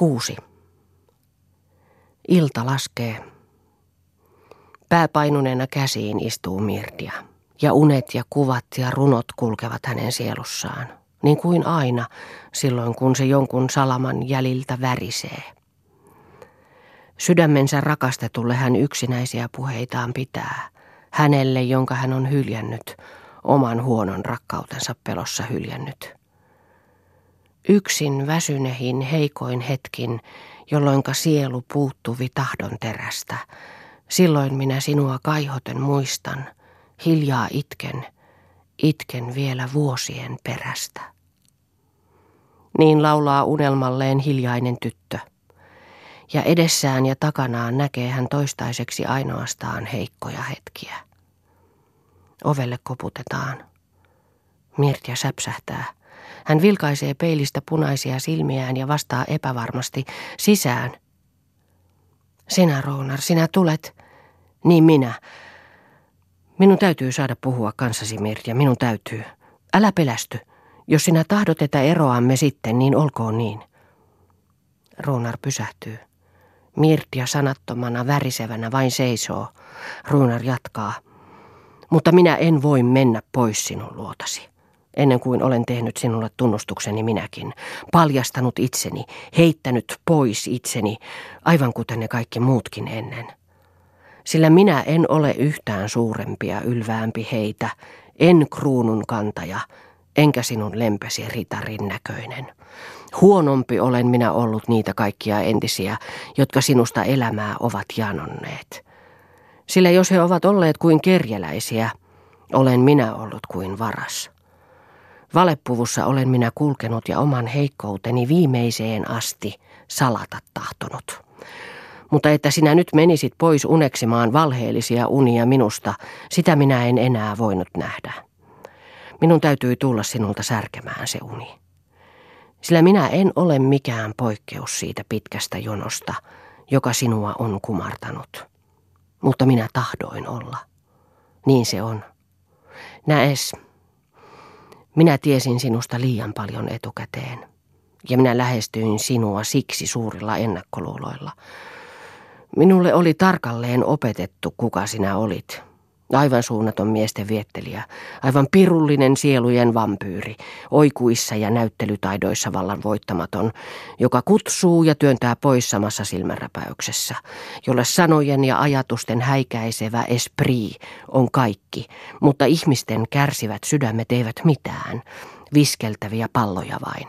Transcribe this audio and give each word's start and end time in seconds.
Kuusi. 0.00 0.36
Ilta 2.28 2.66
laskee. 2.66 3.24
Pääpainuneena 4.88 5.66
käsiin 5.66 6.26
istuu 6.26 6.60
Mirtia. 6.60 7.12
Ja 7.62 7.72
unet 7.72 8.14
ja 8.14 8.22
kuvat 8.30 8.64
ja 8.78 8.90
runot 8.90 9.24
kulkevat 9.36 9.86
hänen 9.86 10.12
sielussaan. 10.12 10.88
Niin 11.22 11.36
kuin 11.36 11.66
aina, 11.66 12.06
silloin 12.52 12.94
kun 12.94 13.16
se 13.16 13.24
jonkun 13.24 13.70
salaman 13.70 14.28
jäljiltä 14.28 14.78
värisee. 14.80 15.42
Sydämensä 17.18 17.80
rakastetulle 17.80 18.54
hän 18.54 18.76
yksinäisiä 18.76 19.48
puheitaan 19.56 20.12
pitää. 20.12 20.68
Hänelle, 21.10 21.62
jonka 21.62 21.94
hän 21.94 22.12
on 22.12 22.30
hyljännyt, 22.30 22.96
oman 23.44 23.82
huonon 23.82 24.24
rakkautensa 24.24 24.94
pelossa 25.04 25.42
hyljännyt. 25.42 26.19
Yksin 27.68 28.26
väsynehin 28.26 29.00
heikoin 29.00 29.60
hetkin, 29.60 30.20
jolloinka 30.70 31.14
sielu 31.14 31.64
puuttuvi 31.72 32.28
tahdon 32.34 32.78
terästä. 32.80 33.36
Silloin 34.08 34.54
minä 34.54 34.80
sinua 34.80 35.18
kaihoten 35.22 35.80
muistan, 35.80 36.46
hiljaa 37.06 37.48
itken, 37.50 38.06
itken 38.82 39.34
vielä 39.34 39.68
vuosien 39.74 40.36
perästä. 40.44 41.00
Niin 42.78 43.02
laulaa 43.02 43.44
unelmalleen 43.44 44.18
hiljainen 44.18 44.76
tyttö. 44.82 45.18
Ja 46.32 46.42
edessään 46.42 47.06
ja 47.06 47.14
takanaan 47.20 47.78
näkee 47.78 48.10
hän 48.10 48.26
toistaiseksi 48.30 49.04
ainoastaan 49.04 49.86
heikkoja 49.86 50.42
hetkiä. 50.42 50.94
Ovelle 52.44 52.78
koputetaan. 52.82 53.64
Mirtja 54.78 55.16
säpsähtää. 55.16 55.99
Hän 56.44 56.62
vilkaisee 56.62 57.14
peilistä 57.14 57.62
punaisia 57.68 58.18
silmiään 58.18 58.76
ja 58.76 58.88
vastaa 58.88 59.24
epävarmasti 59.24 60.04
sisään. 60.38 60.92
Sinä, 62.48 62.80
Roonar, 62.80 63.20
sinä 63.20 63.48
tulet. 63.52 63.96
Niin 64.64 64.84
minä. 64.84 65.20
Minun 66.58 66.78
täytyy 66.78 67.12
saada 67.12 67.36
puhua 67.40 67.72
kanssasi, 67.76 68.18
Mirtja, 68.18 68.54
minun 68.54 68.76
täytyy. 68.78 69.24
Älä 69.74 69.92
pelästy. 69.92 70.38
Jos 70.86 71.04
sinä 71.04 71.24
tahdot, 71.28 71.62
että 71.62 71.82
eroamme 71.82 72.36
sitten, 72.36 72.78
niin 72.78 72.96
olkoon 72.96 73.38
niin. 73.38 73.60
Roonar 74.98 75.38
pysähtyy. 75.42 75.98
Mirtja 76.76 77.26
sanattomana, 77.26 78.06
värisevänä 78.06 78.70
vain 78.70 78.90
seisoo. 78.90 79.48
Ruunar 80.08 80.42
jatkaa. 80.42 80.92
Mutta 81.90 82.12
minä 82.12 82.36
en 82.36 82.62
voi 82.62 82.82
mennä 82.82 83.22
pois 83.32 83.66
sinun 83.66 83.96
luotasi 83.96 84.49
ennen 84.96 85.20
kuin 85.20 85.42
olen 85.42 85.64
tehnyt 85.66 85.96
sinulle 85.96 86.30
tunnustukseni 86.36 87.02
minäkin, 87.02 87.52
paljastanut 87.92 88.58
itseni, 88.58 89.04
heittänyt 89.38 89.98
pois 90.04 90.46
itseni, 90.46 90.96
aivan 91.44 91.72
kuten 91.72 92.00
ne 92.00 92.08
kaikki 92.08 92.40
muutkin 92.40 92.88
ennen. 92.88 93.26
Sillä 94.24 94.50
minä 94.50 94.82
en 94.82 95.06
ole 95.08 95.30
yhtään 95.30 95.88
suurempia 95.88 96.60
ylväämpi 96.60 97.28
heitä, 97.32 97.70
en 98.18 98.46
kruunun 98.50 99.02
kantaja, 99.08 99.60
enkä 100.16 100.42
sinun 100.42 100.78
lempesi 100.78 101.28
ritarin 101.28 101.88
näköinen. 101.88 102.46
Huonompi 103.20 103.80
olen 103.80 104.06
minä 104.06 104.32
ollut 104.32 104.68
niitä 104.68 104.92
kaikkia 104.96 105.40
entisiä, 105.40 105.96
jotka 106.38 106.60
sinusta 106.60 107.04
elämää 107.04 107.56
ovat 107.60 107.86
janonneet. 107.96 108.84
Sillä 109.66 109.90
jos 109.90 110.10
he 110.10 110.22
ovat 110.22 110.44
olleet 110.44 110.78
kuin 110.78 111.00
kerjäläisiä, 111.00 111.90
olen 112.52 112.80
minä 112.80 113.14
ollut 113.14 113.46
kuin 113.48 113.78
varas. 113.78 114.30
Valepuvussa 115.34 116.06
olen 116.06 116.28
minä 116.28 116.50
kulkenut 116.54 117.08
ja 117.08 117.18
oman 117.18 117.46
heikkouteni 117.46 118.28
viimeiseen 118.28 119.10
asti 119.10 119.54
salata 119.88 120.38
tahtonut. 120.54 121.22
Mutta 122.10 122.30
että 122.30 122.50
sinä 122.50 122.74
nyt 122.74 122.88
menisit 122.94 123.32
pois 123.38 123.64
uneksimaan 123.64 124.32
valheellisia 124.32 125.06
unia 125.06 125.46
minusta, 125.46 125.94
sitä 126.30 126.56
minä 126.56 126.86
en 126.86 126.98
enää 126.98 127.38
voinut 127.38 127.68
nähdä. 127.76 128.12
Minun 129.20 129.40
täytyi 129.40 129.76
tulla 129.76 130.02
sinulta 130.02 130.42
särkemään 130.42 131.06
se 131.06 131.18
uni. 131.22 131.58
Sillä 132.60 132.82
minä 132.82 133.08
en 133.08 133.32
ole 133.36 133.58
mikään 133.58 134.14
poikkeus 134.16 134.80
siitä 134.80 135.02
pitkästä 135.08 135.58
jonosta, 135.58 136.14
joka 136.70 136.92
sinua 136.92 137.34
on 137.38 137.60
kumartanut. 137.62 138.44
Mutta 139.20 139.46
minä 139.46 139.68
tahdoin 139.72 140.28
olla. 140.28 140.56
Niin 141.46 141.66
se 141.66 141.82
on. 141.82 142.04
Näes, 143.06 143.52
minä 144.96 145.18
tiesin 145.18 145.60
sinusta 145.60 146.00
liian 146.00 146.32
paljon 146.32 146.68
etukäteen. 146.68 147.38
Ja 148.08 148.16
minä 148.16 148.38
lähestyin 148.38 148.98
sinua 148.98 149.44
siksi 149.44 149.86
suurilla 149.86 150.36
ennakkoluuloilla. 150.36 151.32
Minulle 152.56 152.94
oli 152.94 153.14
tarkalleen 153.14 153.84
opetettu, 153.84 154.54
kuka 154.56 154.86
sinä 154.86 155.16
olit. 155.16 155.69
Aivan 156.12 156.42
suunnaton 156.42 156.88
miesten 156.88 157.28
viettelijä, 157.28 157.82
aivan 158.22 158.46
pirullinen 158.50 159.16
sielujen 159.16 159.74
vampyyri, 159.74 160.36
oikuissa 160.70 161.34
ja 161.34 161.50
näyttelytaidoissa 161.50 162.52
vallan 162.52 162.82
voittamaton, 162.84 163.52
joka 163.98 164.22
kutsuu 164.24 164.82
ja 164.82 164.94
työntää 164.94 165.36
pois 165.36 165.70
samassa 165.70 166.04
silmänräpäyksessä, 166.04 167.14
jolle 167.66 167.84
sanojen 167.84 168.44
ja 168.44 168.60
ajatusten 168.60 169.20
häikäisevä 169.20 170.02
esprit 170.02 170.76
on 171.08 171.30
kaikki, 171.30 171.86
mutta 172.20 172.44
ihmisten 172.44 173.04
kärsivät 173.10 173.64
sydämet 173.64 174.12
eivät 174.12 174.36
mitään, 174.44 175.02
viskeltäviä 175.54 176.28
palloja 176.32 176.78
vain. 176.86 177.08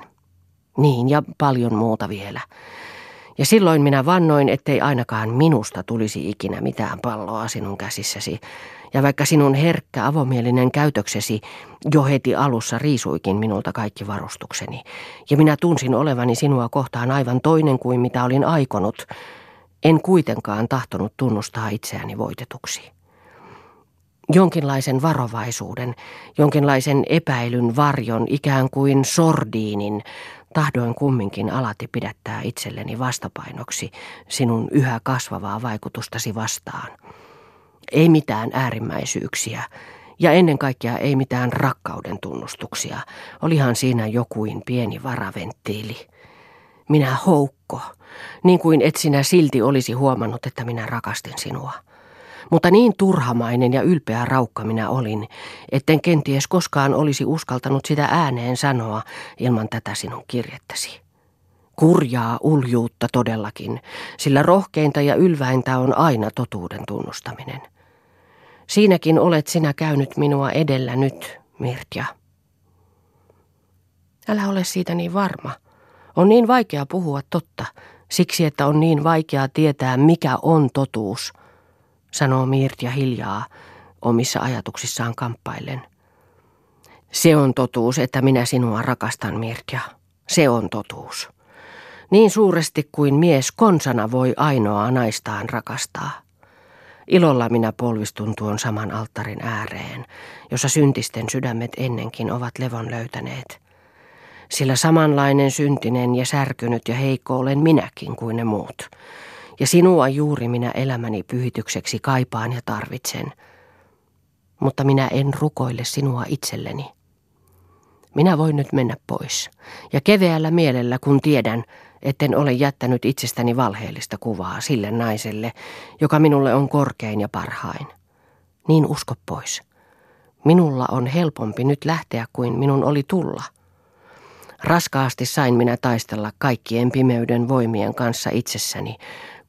Niin 0.78 1.10
ja 1.10 1.24
paljon 1.38 1.76
muuta 1.76 2.10
vielä. 2.10 2.42
Ja 3.38 3.46
silloin 3.46 3.82
minä 3.82 4.06
vannoin, 4.06 4.50
ettei 4.50 4.82
ainakaan 4.82 5.30
minusta 5.30 5.84
tulisi 5.84 6.30
ikinä 6.30 6.62
mitään 6.62 7.00
palloa 7.00 7.48
sinun 7.48 7.78
käsissäsi, 7.78 8.40
ja 8.94 9.04
vaikka 9.04 9.26
sinun 9.26 9.54
herkkä 9.54 10.06
avomielinen 10.08 10.72
käytöksesi 10.72 11.42
jo 11.94 12.04
heti 12.04 12.36
alussa 12.36 12.78
riisuikin 12.78 13.38
minulta 13.38 13.74
kaikki 13.74 14.08
varustukseni, 14.08 14.84
ja 15.30 15.38
minä 15.38 15.56
tunsin 15.62 15.96
olevani 15.96 16.36
sinua 16.36 16.70
kohtaan 16.70 17.12
aivan 17.12 17.42
toinen 17.42 17.80
kuin 17.80 18.00
mitä 18.00 18.24
olin 18.24 18.46
aikonut, 18.46 19.08
en 19.84 20.02
kuitenkaan 20.02 20.68
tahtonut 20.68 21.14
tunnustaa 21.18 21.70
itseäni 21.70 22.18
voitetuksi. 22.18 22.92
Jonkinlaisen 24.30 25.02
varovaisuuden, 25.02 25.96
jonkinlaisen 26.38 27.04
epäilyn 27.10 27.76
varjon, 27.76 28.26
ikään 28.30 28.70
kuin 28.70 29.06
sordiinin, 29.06 30.04
tahdoin 30.54 30.96
kumminkin 30.96 31.50
alati 31.50 31.88
pidättää 31.88 32.42
itselleni 32.44 33.00
vastapainoksi 33.00 33.92
sinun 34.28 34.68
yhä 34.72 35.00
kasvavaa 35.04 35.62
vaikutustasi 35.62 36.36
vastaan– 36.36 36.92
ei 37.92 38.10
mitään 38.10 38.50
äärimmäisyyksiä 38.54 39.64
ja 40.20 40.32
ennen 40.32 40.58
kaikkea 40.58 40.98
ei 40.98 41.16
mitään 41.16 41.54
rakkauden 41.54 42.18
tunnustuksia. 42.22 42.98
Olihan 43.42 43.76
siinä 43.76 44.08
jokuin 44.08 44.62
pieni 44.66 45.04
varaventtiili. 45.04 46.08
Minä 46.90 47.16
houkko, 47.26 47.82
niin 48.44 48.60
kuin 48.60 48.82
et 48.82 48.96
sinä 48.96 49.24
silti 49.24 49.62
olisi 49.62 49.94
huomannut, 49.94 50.46
että 50.46 50.66
minä 50.66 50.86
rakastin 50.86 51.38
sinua. 51.38 51.74
Mutta 52.52 52.72
niin 52.72 52.94
turhamainen 52.98 53.74
ja 53.74 53.82
ylpeä 53.82 54.26
raukka 54.26 54.64
minä 54.64 54.90
olin, 54.90 55.28
etten 55.72 56.02
kenties 56.02 56.48
koskaan 56.48 56.94
olisi 56.94 57.26
uskaltanut 57.26 57.86
sitä 57.86 58.08
ääneen 58.12 58.58
sanoa 58.58 59.02
ilman 59.40 59.70
tätä 59.70 59.96
sinun 59.96 60.24
kirjettäsi. 60.28 61.02
Kurjaa 61.76 62.38
uljuutta 62.42 63.08
todellakin, 63.14 63.82
sillä 64.18 64.44
rohkeinta 64.44 65.02
ja 65.02 65.16
ylväintä 65.16 65.78
on 65.78 65.98
aina 65.98 66.30
totuuden 66.36 66.82
tunnustaminen. 66.88 67.62
Siinäkin 68.68 69.20
olet 69.20 69.48
sinä 69.48 69.74
käynyt 69.74 70.18
minua 70.18 70.52
edellä 70.52 70.96
nyt, 70.96 71.40
Mirtja. 71.60 72.06
Älä 74.28 74.48
ole 74.48 74.64
siitä 74.64 74.96
niin 74.96 75.14
varma. 75.14 75.52
On 76.16 76.30
niin 76.30 76.48
vaikea 76.48 76.86
puhua 76.86 77.22
totta, 77.30 77.66
siksi 78.12 78.46
että 78.46 78.68
on 78.68 78.80
niin 78.80 79.04
vaikea 79.04 79.48
tietää, 79.48 79.98
mikä 79.98 80.38
on 80.42 80.70
totuus, 80.74 81.34
sanoo 82.12 82.46
Mirtja 82.46 82.92
hiljaa 82.92 83.46
omissa 84.02 84.40
ajatuksissaan 84.40 85.16
kamppaillen. 85.16 85.82
Se 87.12 87.36
on 87.36 87.54
totuus, 87.54 88.00
että 88.00 88.22
minä 88.22 88.46
sinua 88.46 88.82
rakastan, 88.82 89.40
Mirtja. 89.40 89.80
Se 90.28 90.50
on 90.50 90.70
totuus. 90.70 91.30
Niin 92.10 92.32
suuresti 92.32 92.90
kuin 92.92 93.16
mies 93.16 93.52
konsana 93.52 94.12
voi 94.12 94.34
ainoaa 94.38 94.92
naistaan 94.92 95.50
rakastaa. 95.50 96.12
Ilolla 97.08 97.50
minä 97.50 97.72
polvistun 97.72 98.34
tuon 98.38 98.60
saman 98.60 98.92
alttarin 98.92 99.42
ääreen, 99.42 100.06
jossa 100.52 100.70
syntisten 100.70 101.30
sydämet 101.30 101.72
ennenkin 101.78 102.32
ovat 102.32 102.60
levon 102.60 102.92
löytäneet. 102.92 103.62
Sillä 104.50 104.76
samanlainen 104.76 105.52
syntinen 105.52 106.16
ja 106.16 106.26
särkynyt 106.26 106.88
ja 106.88 106.96
heikko 106.96 107.38
olen 107.38 107.60
minäkin 107.60 108.16
kuin 108.16 108.38
ne 108.38 108.44
muut. 108.44 108.90
Ja 109.62 109.68
sinua 109.68 110.10
juuri 110.10 110.48
minä 110.48 110.72
elämäni 110.72 111.24
pyhitykseksi 111.24 112.00
kaipaan 112.00 112.54
ja 112.54 112.62
tarvitsen. 112.66 113.34
Mutta 114.60 114.84
minä 114.84 115.08
en 115.08 115.34
rukoile 115.40 115.84
sinua 115.84 116.24
itselleni. 116.28 116.86
Minä 118.16 118.38
voin 118.38 118.56
nyt 118.56 118.74
mennä 118.74 118.96
pois. 119.08 119.50
Ja 119.94 120.02
keveällä 120.02 120.52
mielellä, 120.52 121.00
kun 121.00 121.22
tiedän, 121.22 121.64
etten 122.02 122.38
ole 122.38 122.52
jättänyt 122.52 123.06
itsestäni 123.06 123.56
valheellista 123.56 124.18
kuvaa 124.18 124.62
sille 124.62 124.92
naiselle, 124.92 125.52
joka 126.02 126.20
minulle 126.20 126.56
on 126.56 126.70
korkein 126.70 127.22
ja 127.22 127.30
parhain. 127.30 127.88
Niin 128.68 128.86
usko 128.86 129.14
pois. 129.26 129.62
Minulla 130.46 130.86
on 130.92 131.08
helpompi 131.08 131.64
nyt 131.64 131.86
lähteä 131.86 132.26
kuin 132.34 132.60
minun 132.60 132.84
oli 132.84 133.04
tulla. 133.08 133.44
Raskaasti 134.64 135.26
sain 135.26 135.54
minä 135.54 135.78
taistella 135.82 136.32
kaikkien 136.38 136.92
pimeyden 136.92 137.48
voimien 137.48 137.96
kanssa 137.96 138.30
itsessäni, 138.34 138.98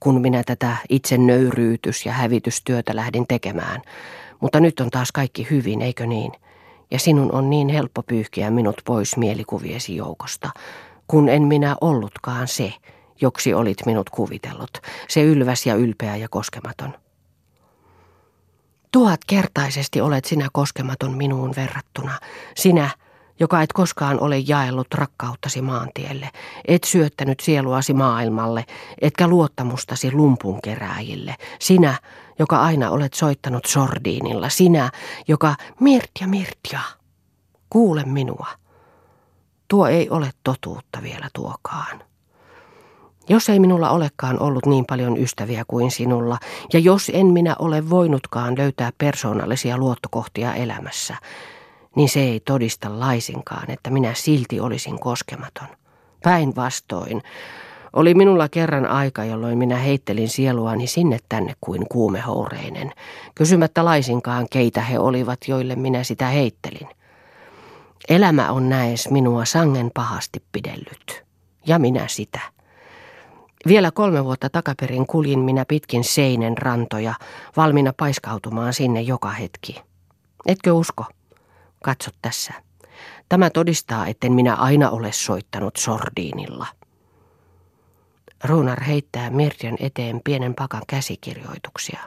kun 0.03 0.21
minä 0.21 0.43
tätä 0.47 0.77
itse 0.89 1.17
nöyryytys- 1.17 2.07
ja 2.07 2.13
hävitystyötä 2.13 2.97
lähdin 2.97 3.27
tekemään. 3.27 3.83
Mutta 4.41 4.61
nyt 4.61 4.81
on 4.81 4.91
taas 4.91 5.13
kaikki 5.13 5.47
hyvin, 5.51 5.83
eikö 5.83 6.07
niin? 6.07 6.33
Ja 6.91 6.99
sinun 6.99 7.33
on 7.33 7.51
niin 7.51 7.69
helppo 7.69 8.03
pyyhkiä 8.03 8.51
minut 8.51 8.81
pois 8.85 9.17
mielikuviesi 9.17 9.97
joukosta, 9.97 10.51
kun 11.07 11.29
en 11.29 11.43
minä 11.43 11.77
ollutkaan 11.81 12.49
se, 12.49 12.73
joksi 13.21 13.55
olit 13.55 13.79
minut 13.87 14.11
kuvitellut, 14.11 14.71
se 15.09 15.23
ylväs 15.23 15.67
ja 15.67 15.75
ylpeä 15.75 16.17
ja 16.17 16.29
koskematon. 16.29 16.95
Tuhat 18.93 19.21
kertaisesti 19.27 20.01
olet 20.01 20.25
sinä 20.25 20.49
koskematon 20.53 21.17
minuun 21.17 21.53
verrattuna, 21.57 22.19
sinä, 22.57 22.91
joka 23.43 23.63
et 23.63 23.73
koskaan 23.73 24.21
ole 24.21 24.39
jaellut 24.39 24.95
rakkauttasi 24.95 25.63
maantielle, 25.63 26.31
et 26.69 26.85
syöttänyt 26.85 27.41
sieluasi 27.41 27.95
maailmalle, 27.95 28.65
etkä 29.01 29.29
luottamustasi 29.29 30.13
lumpunkerääjille, 30.13 31.35
sinä, 31.59 31.95
joka 32.39 32.61
aina 32.61 32.91
olet 32.91 33.15
soittanut 33.15 33.65
sordiinilla, 33.65 34.49
sinä, 34.49 34.91
joka 35.29 35.55
Mirtja, 35.81 36.27
Mirtja, 36.27 36.81
kuule 37.71 38.05
minua. 38.05 38.47
Tuo 39.69 39.87
ei 39.87 40.11
ole 40.11 40.31
totuutta 40.45 41.03
vielä 41.03 41.29
tuokaan. 41.33 42.03
Jos 43.29 43.49
ei 43.49 43.59
minulla 43.59 43.91
olekaan 43.91 44.41
ollut 44.43 44.67
niin 44.67 44.85
paljon 44.87 45.19
ystäviä 45.19 45.65
kuin 45.69 45.91
sinulla, 45.91 46.39
ja 46.73 46.79
jos 46.79 47.11
en 47.15 47.27
minä 47.27 47.57
ole 47.59 47.91
voinutkaan 47.91 48.59
löytää 48.59 48.91
persoonallisia 48.99 49.79
luottokohtia 49.79 50.55
elämässä, 50.55 51.17
niin 51.97 52.09
se 52.09 52.21
ei 52.21 52.41
todista 52.41 53.01
laisinkaan, 53.01 53.71
että 53.71 53.91
minä 53.91 54.15
silti 54.15 54.61
olisin 54.61 55.01
koskematon. 55.01 55.69
Päinvastoin, 56.23 57.23
oli 57.93 58.15
minulla 58.15 58.49
kerran 58.49 58.87
aika, 58.87 59.25
jolloin 59.25 59.59
minä 59.59 59.77
heittelin 59.77 60.29
sieluani 60.29 60.87
sinne 60.87 61.19
tänne 61.29 61.55
kuin 61.61 61.87
kuumehoureinen, 61.89 62.93
kysymättä 63.35 63.85
laisinkaan, 63.85 64.47
keitä 64.51 64.81
he 64.81 64.99
olivat, 64.99 65.39
joille 65.49 65.77
minä 65.77 66.05
sitä 66.05 66.27
heittelin. 66.27 66.89
Elämä 68.09 68.53
on 68.53 68.69
näes 68.69 69.11
minua 69.11 69.45
sangen 69.45 69.91
pahasti 69.95 70.43
pidellyt, 70.53 71.25
ja 71.67 71.79
minä 71.79 72.09
sitä. 72.09 72.41
Vielä 73.67 73.91
kolme 73.91 74.25
vuotta 74.25 74.51
takaperin 74.51 75.07
kuljin 75.07 75.39
minä 75.39 75.65
pitkin 75.69 76.05
seinen 76.05 76.59
rantoja, 76.59 77.15
valmiina 77.57 77.93
paiskautumaan 77.97 78.75
sinne 78.75 79.01
joka 79.01 79.31
hetki. 79.31 79.83
Etkö 80.47 80.73
usko? 80.73 81.05
Katso 81.83 82.11
tässä. 82.23 82.53
Tämä 83.29 83.51
todistaa, 83.51 84.07
etten 84.07 84.33
minä 84.33 84.55
aina 84.55 84.91
ole 84.91 85.13
soittanut 85.13 85.77
sordiinilla. 85.77 86.67
Ruunar 88.45 88.83
heittää 88.83 89.31
Mirjan 89.31 89.77
eteen 89.81 90.21
pienen 90.25 90.55
pakan 90.55 90.83
käsikirjoituksia. 90.87 92.01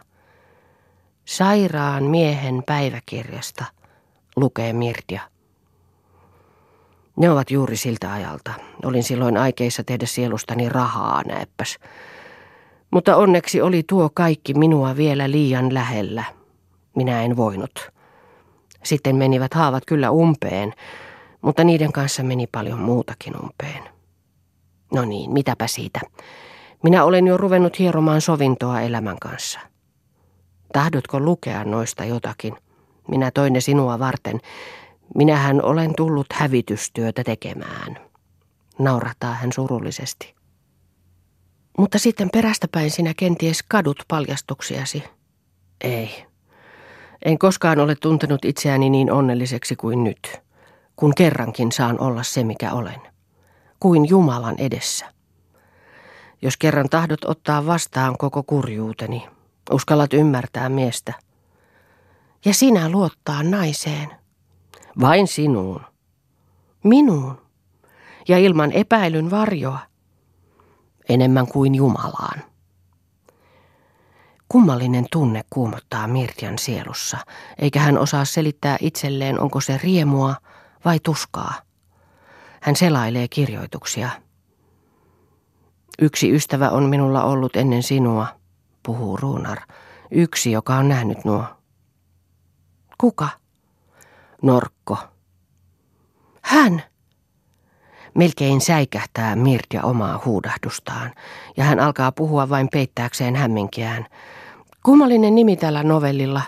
Sairaan 1.26 2.04
miehen 2.04 2.64
päiväkirjasta, 2.66 3.66
lukee 4.36 4.74
Mirja. 4.74 5.22
Ne 7.16 7.32
ovat 7.32 7.52
juuri 7.52 7.78
siltä 7.78 8.14
ajalta. 8.14 8.54
Olin 8.84 9.04
silloin 9.04 9.38
aikeissa 9.38 9.84
tehdä 9.84 10.06
sielustani 10.06 10.70
rahaa, 10.70 11.24
näeppäs. 11.24 11.78
Mutta 12.92 13.16
onneksi 13.16 13.62
oli 13.62 13.84
tuo 13.84 14.10
kaikki 14.14 14.54
minua 14.54 14.96
vielä 14.96 15.32
liian 15.32 15.74
lähellä. 15.74 16.24
Minä 16.96 17.22
en 17.22 17.38
voinut. 17.38 17.95
Sitten 18.86 19.16
menivät 19.16 19.54
haavat 19.54 19.84
kyllä 19.86 20.12
umpeen, 20.12 20.74
mutta 21.42 21.64
niiden 21.64 21.92
kanssa 21.92 22.24
meni 22.24 22.48
paljon 22.48 22.80
muutakin 22.80 23.34
umpeen. 23.44 23.84
No 24.94 25.06
niin, 25.06 25.32
mitäpä 25.32 25.68
siitä. 25.68 26.00
Minä 26.84 27.04
olen 27.04 27.28
jo 27.28 27.38
ruvennut 27.38 27.80
hieromaan 27.80 28.22
sovintoa 28.22 28.82
elämän 28.82 29.20
kanssa. 29.22 29.60
Tahdotko 30.74 31.20
lukea 31.20 31.64
noista 31.64 32.06
jotakin? 32.06 32.54
Minä 33.08 33.32
toin 33.32 33.54
ne 33.54 33.62
sinua 33.62 34.00
varten. 34.00 34.40
Minähän 35.16 35.66
olen 35.66 35.96
tullut 35.96 36.28
hävitystyötä 36.34 37.24
tekemään. 37.24 37.98
Naurataa 38.80 39.34
hän 39.34 39.54
surullisesti. 39.54 40.36
Mutta 41.78 42.00
sitten 42.00 42.30
perästäpäin 42.34 42.92
sinä 42.92 43.14
kenties 43.18 43.64
kadut 43.64 44.04
paljastuksiasi. 44.08 45.04
Ei. 45.82 46.26
En 47.26 47.38
koskaan 47.38 47.80
ole 47.80 47.96
tuntenut 47.96 48.46
itseäni 48.46 48.90
niin 48.90 49.12
onnelliseksi 49.12 49.76
kuin 49.76 50.04
nyt, 50.04 50.42
kun 50.96 51.14
kerrankin 51.16 51.72
saan 51.72 52.00
olla 52.00 52.24
se, 52.24 52.44
mikä 52.44 52.74
olen. 52.74 53.02
Kuin 53.80 54.10
Jumalan 54.10 54.56
edessä. 54.58 55.06
Jos 56.42 56.58
kerran 56.58 56.90
tahdot 56.90 57.26
ottaa 57.26 57.66
vastaan 57.66 58.18
koko 58.18 58.44
kurjuuteni, 58.44 59.28
uskallat 59.72 60.14
ymmärtää 60.14 60.70
miestä. 60.70 61.14
Ja 62.46 62.54
sinä 62.54 62.90
luottaa 62.90 63.44
naiseen. 63.44 64.10
Vain 65.00 65.28
sinuun. 65.28 65.82
Minuun. 66.84 67.42
Ja 68.28 68.38
ilman 68.38 68.72
epäilyn 68.72 69.32
varjoa. 69.32 69.80
Enemmän 71.10 71.48
kuin 71.48 71.76
Jumalaan. 71.76 72.42
Kummallinen 74.50 75.06
tunne 75.12 75.44
kuumottaa 75.50 76.08
Mirtian 76.08 76.58
sielussa, 76.58 77.18
eikä 77.58 77.80
hän 77.80 77.98
osaa 77.98 78.26
selittää 78.26 78.78
itselleen, 78.82 79.40
onko 79.40 79.62
se 79.62 79.80
riemua 79.84 80.36
vai 80.86 81.00
tuskaa. 81.00 81.54
Hän 82.62 82.76
selailee 82.76 83.28
kirjoituksia. 83.28 84.10
Yksi 86.02 86.32
ystävä 86.32 86.70
on 86.70 86.84
minulla 86.84 87.24
ollut 87.24 87.56
ennen 87.56 87.84
sinua, 87.84 88.28
puhuu 88.84 89.18
Ruunar. 89.18 89.58
Yksi, 90.12 90.52
joka 90.52 90.76
on 90.76 90.88
nähnyt 90.88 91.26
nuo. 91.26 91.46
Kuka? 92.98 93.30
Norkko. 94.42 94.98
Hän! 96.42 96.84
Melkein 98.16 98.62
säikähtää 98.62 99.36
Mirtia 99.36 99.84
omaa 99.84 100.22
huudahdustaan, 100.26 101.14
ja 101.58 101.64
hän 101.64 101.80
alkaa 101.80 102.12
puhua 102.12 102.50
vain 102.50 102.68
peittääkseen 102.72 103.36
hämminkiään. 103.36 104.06
Kummallinen 104.84 105.36
nimi 105.36 105.56
tällä 105.58 105.84
novellilla. 105.84 106.42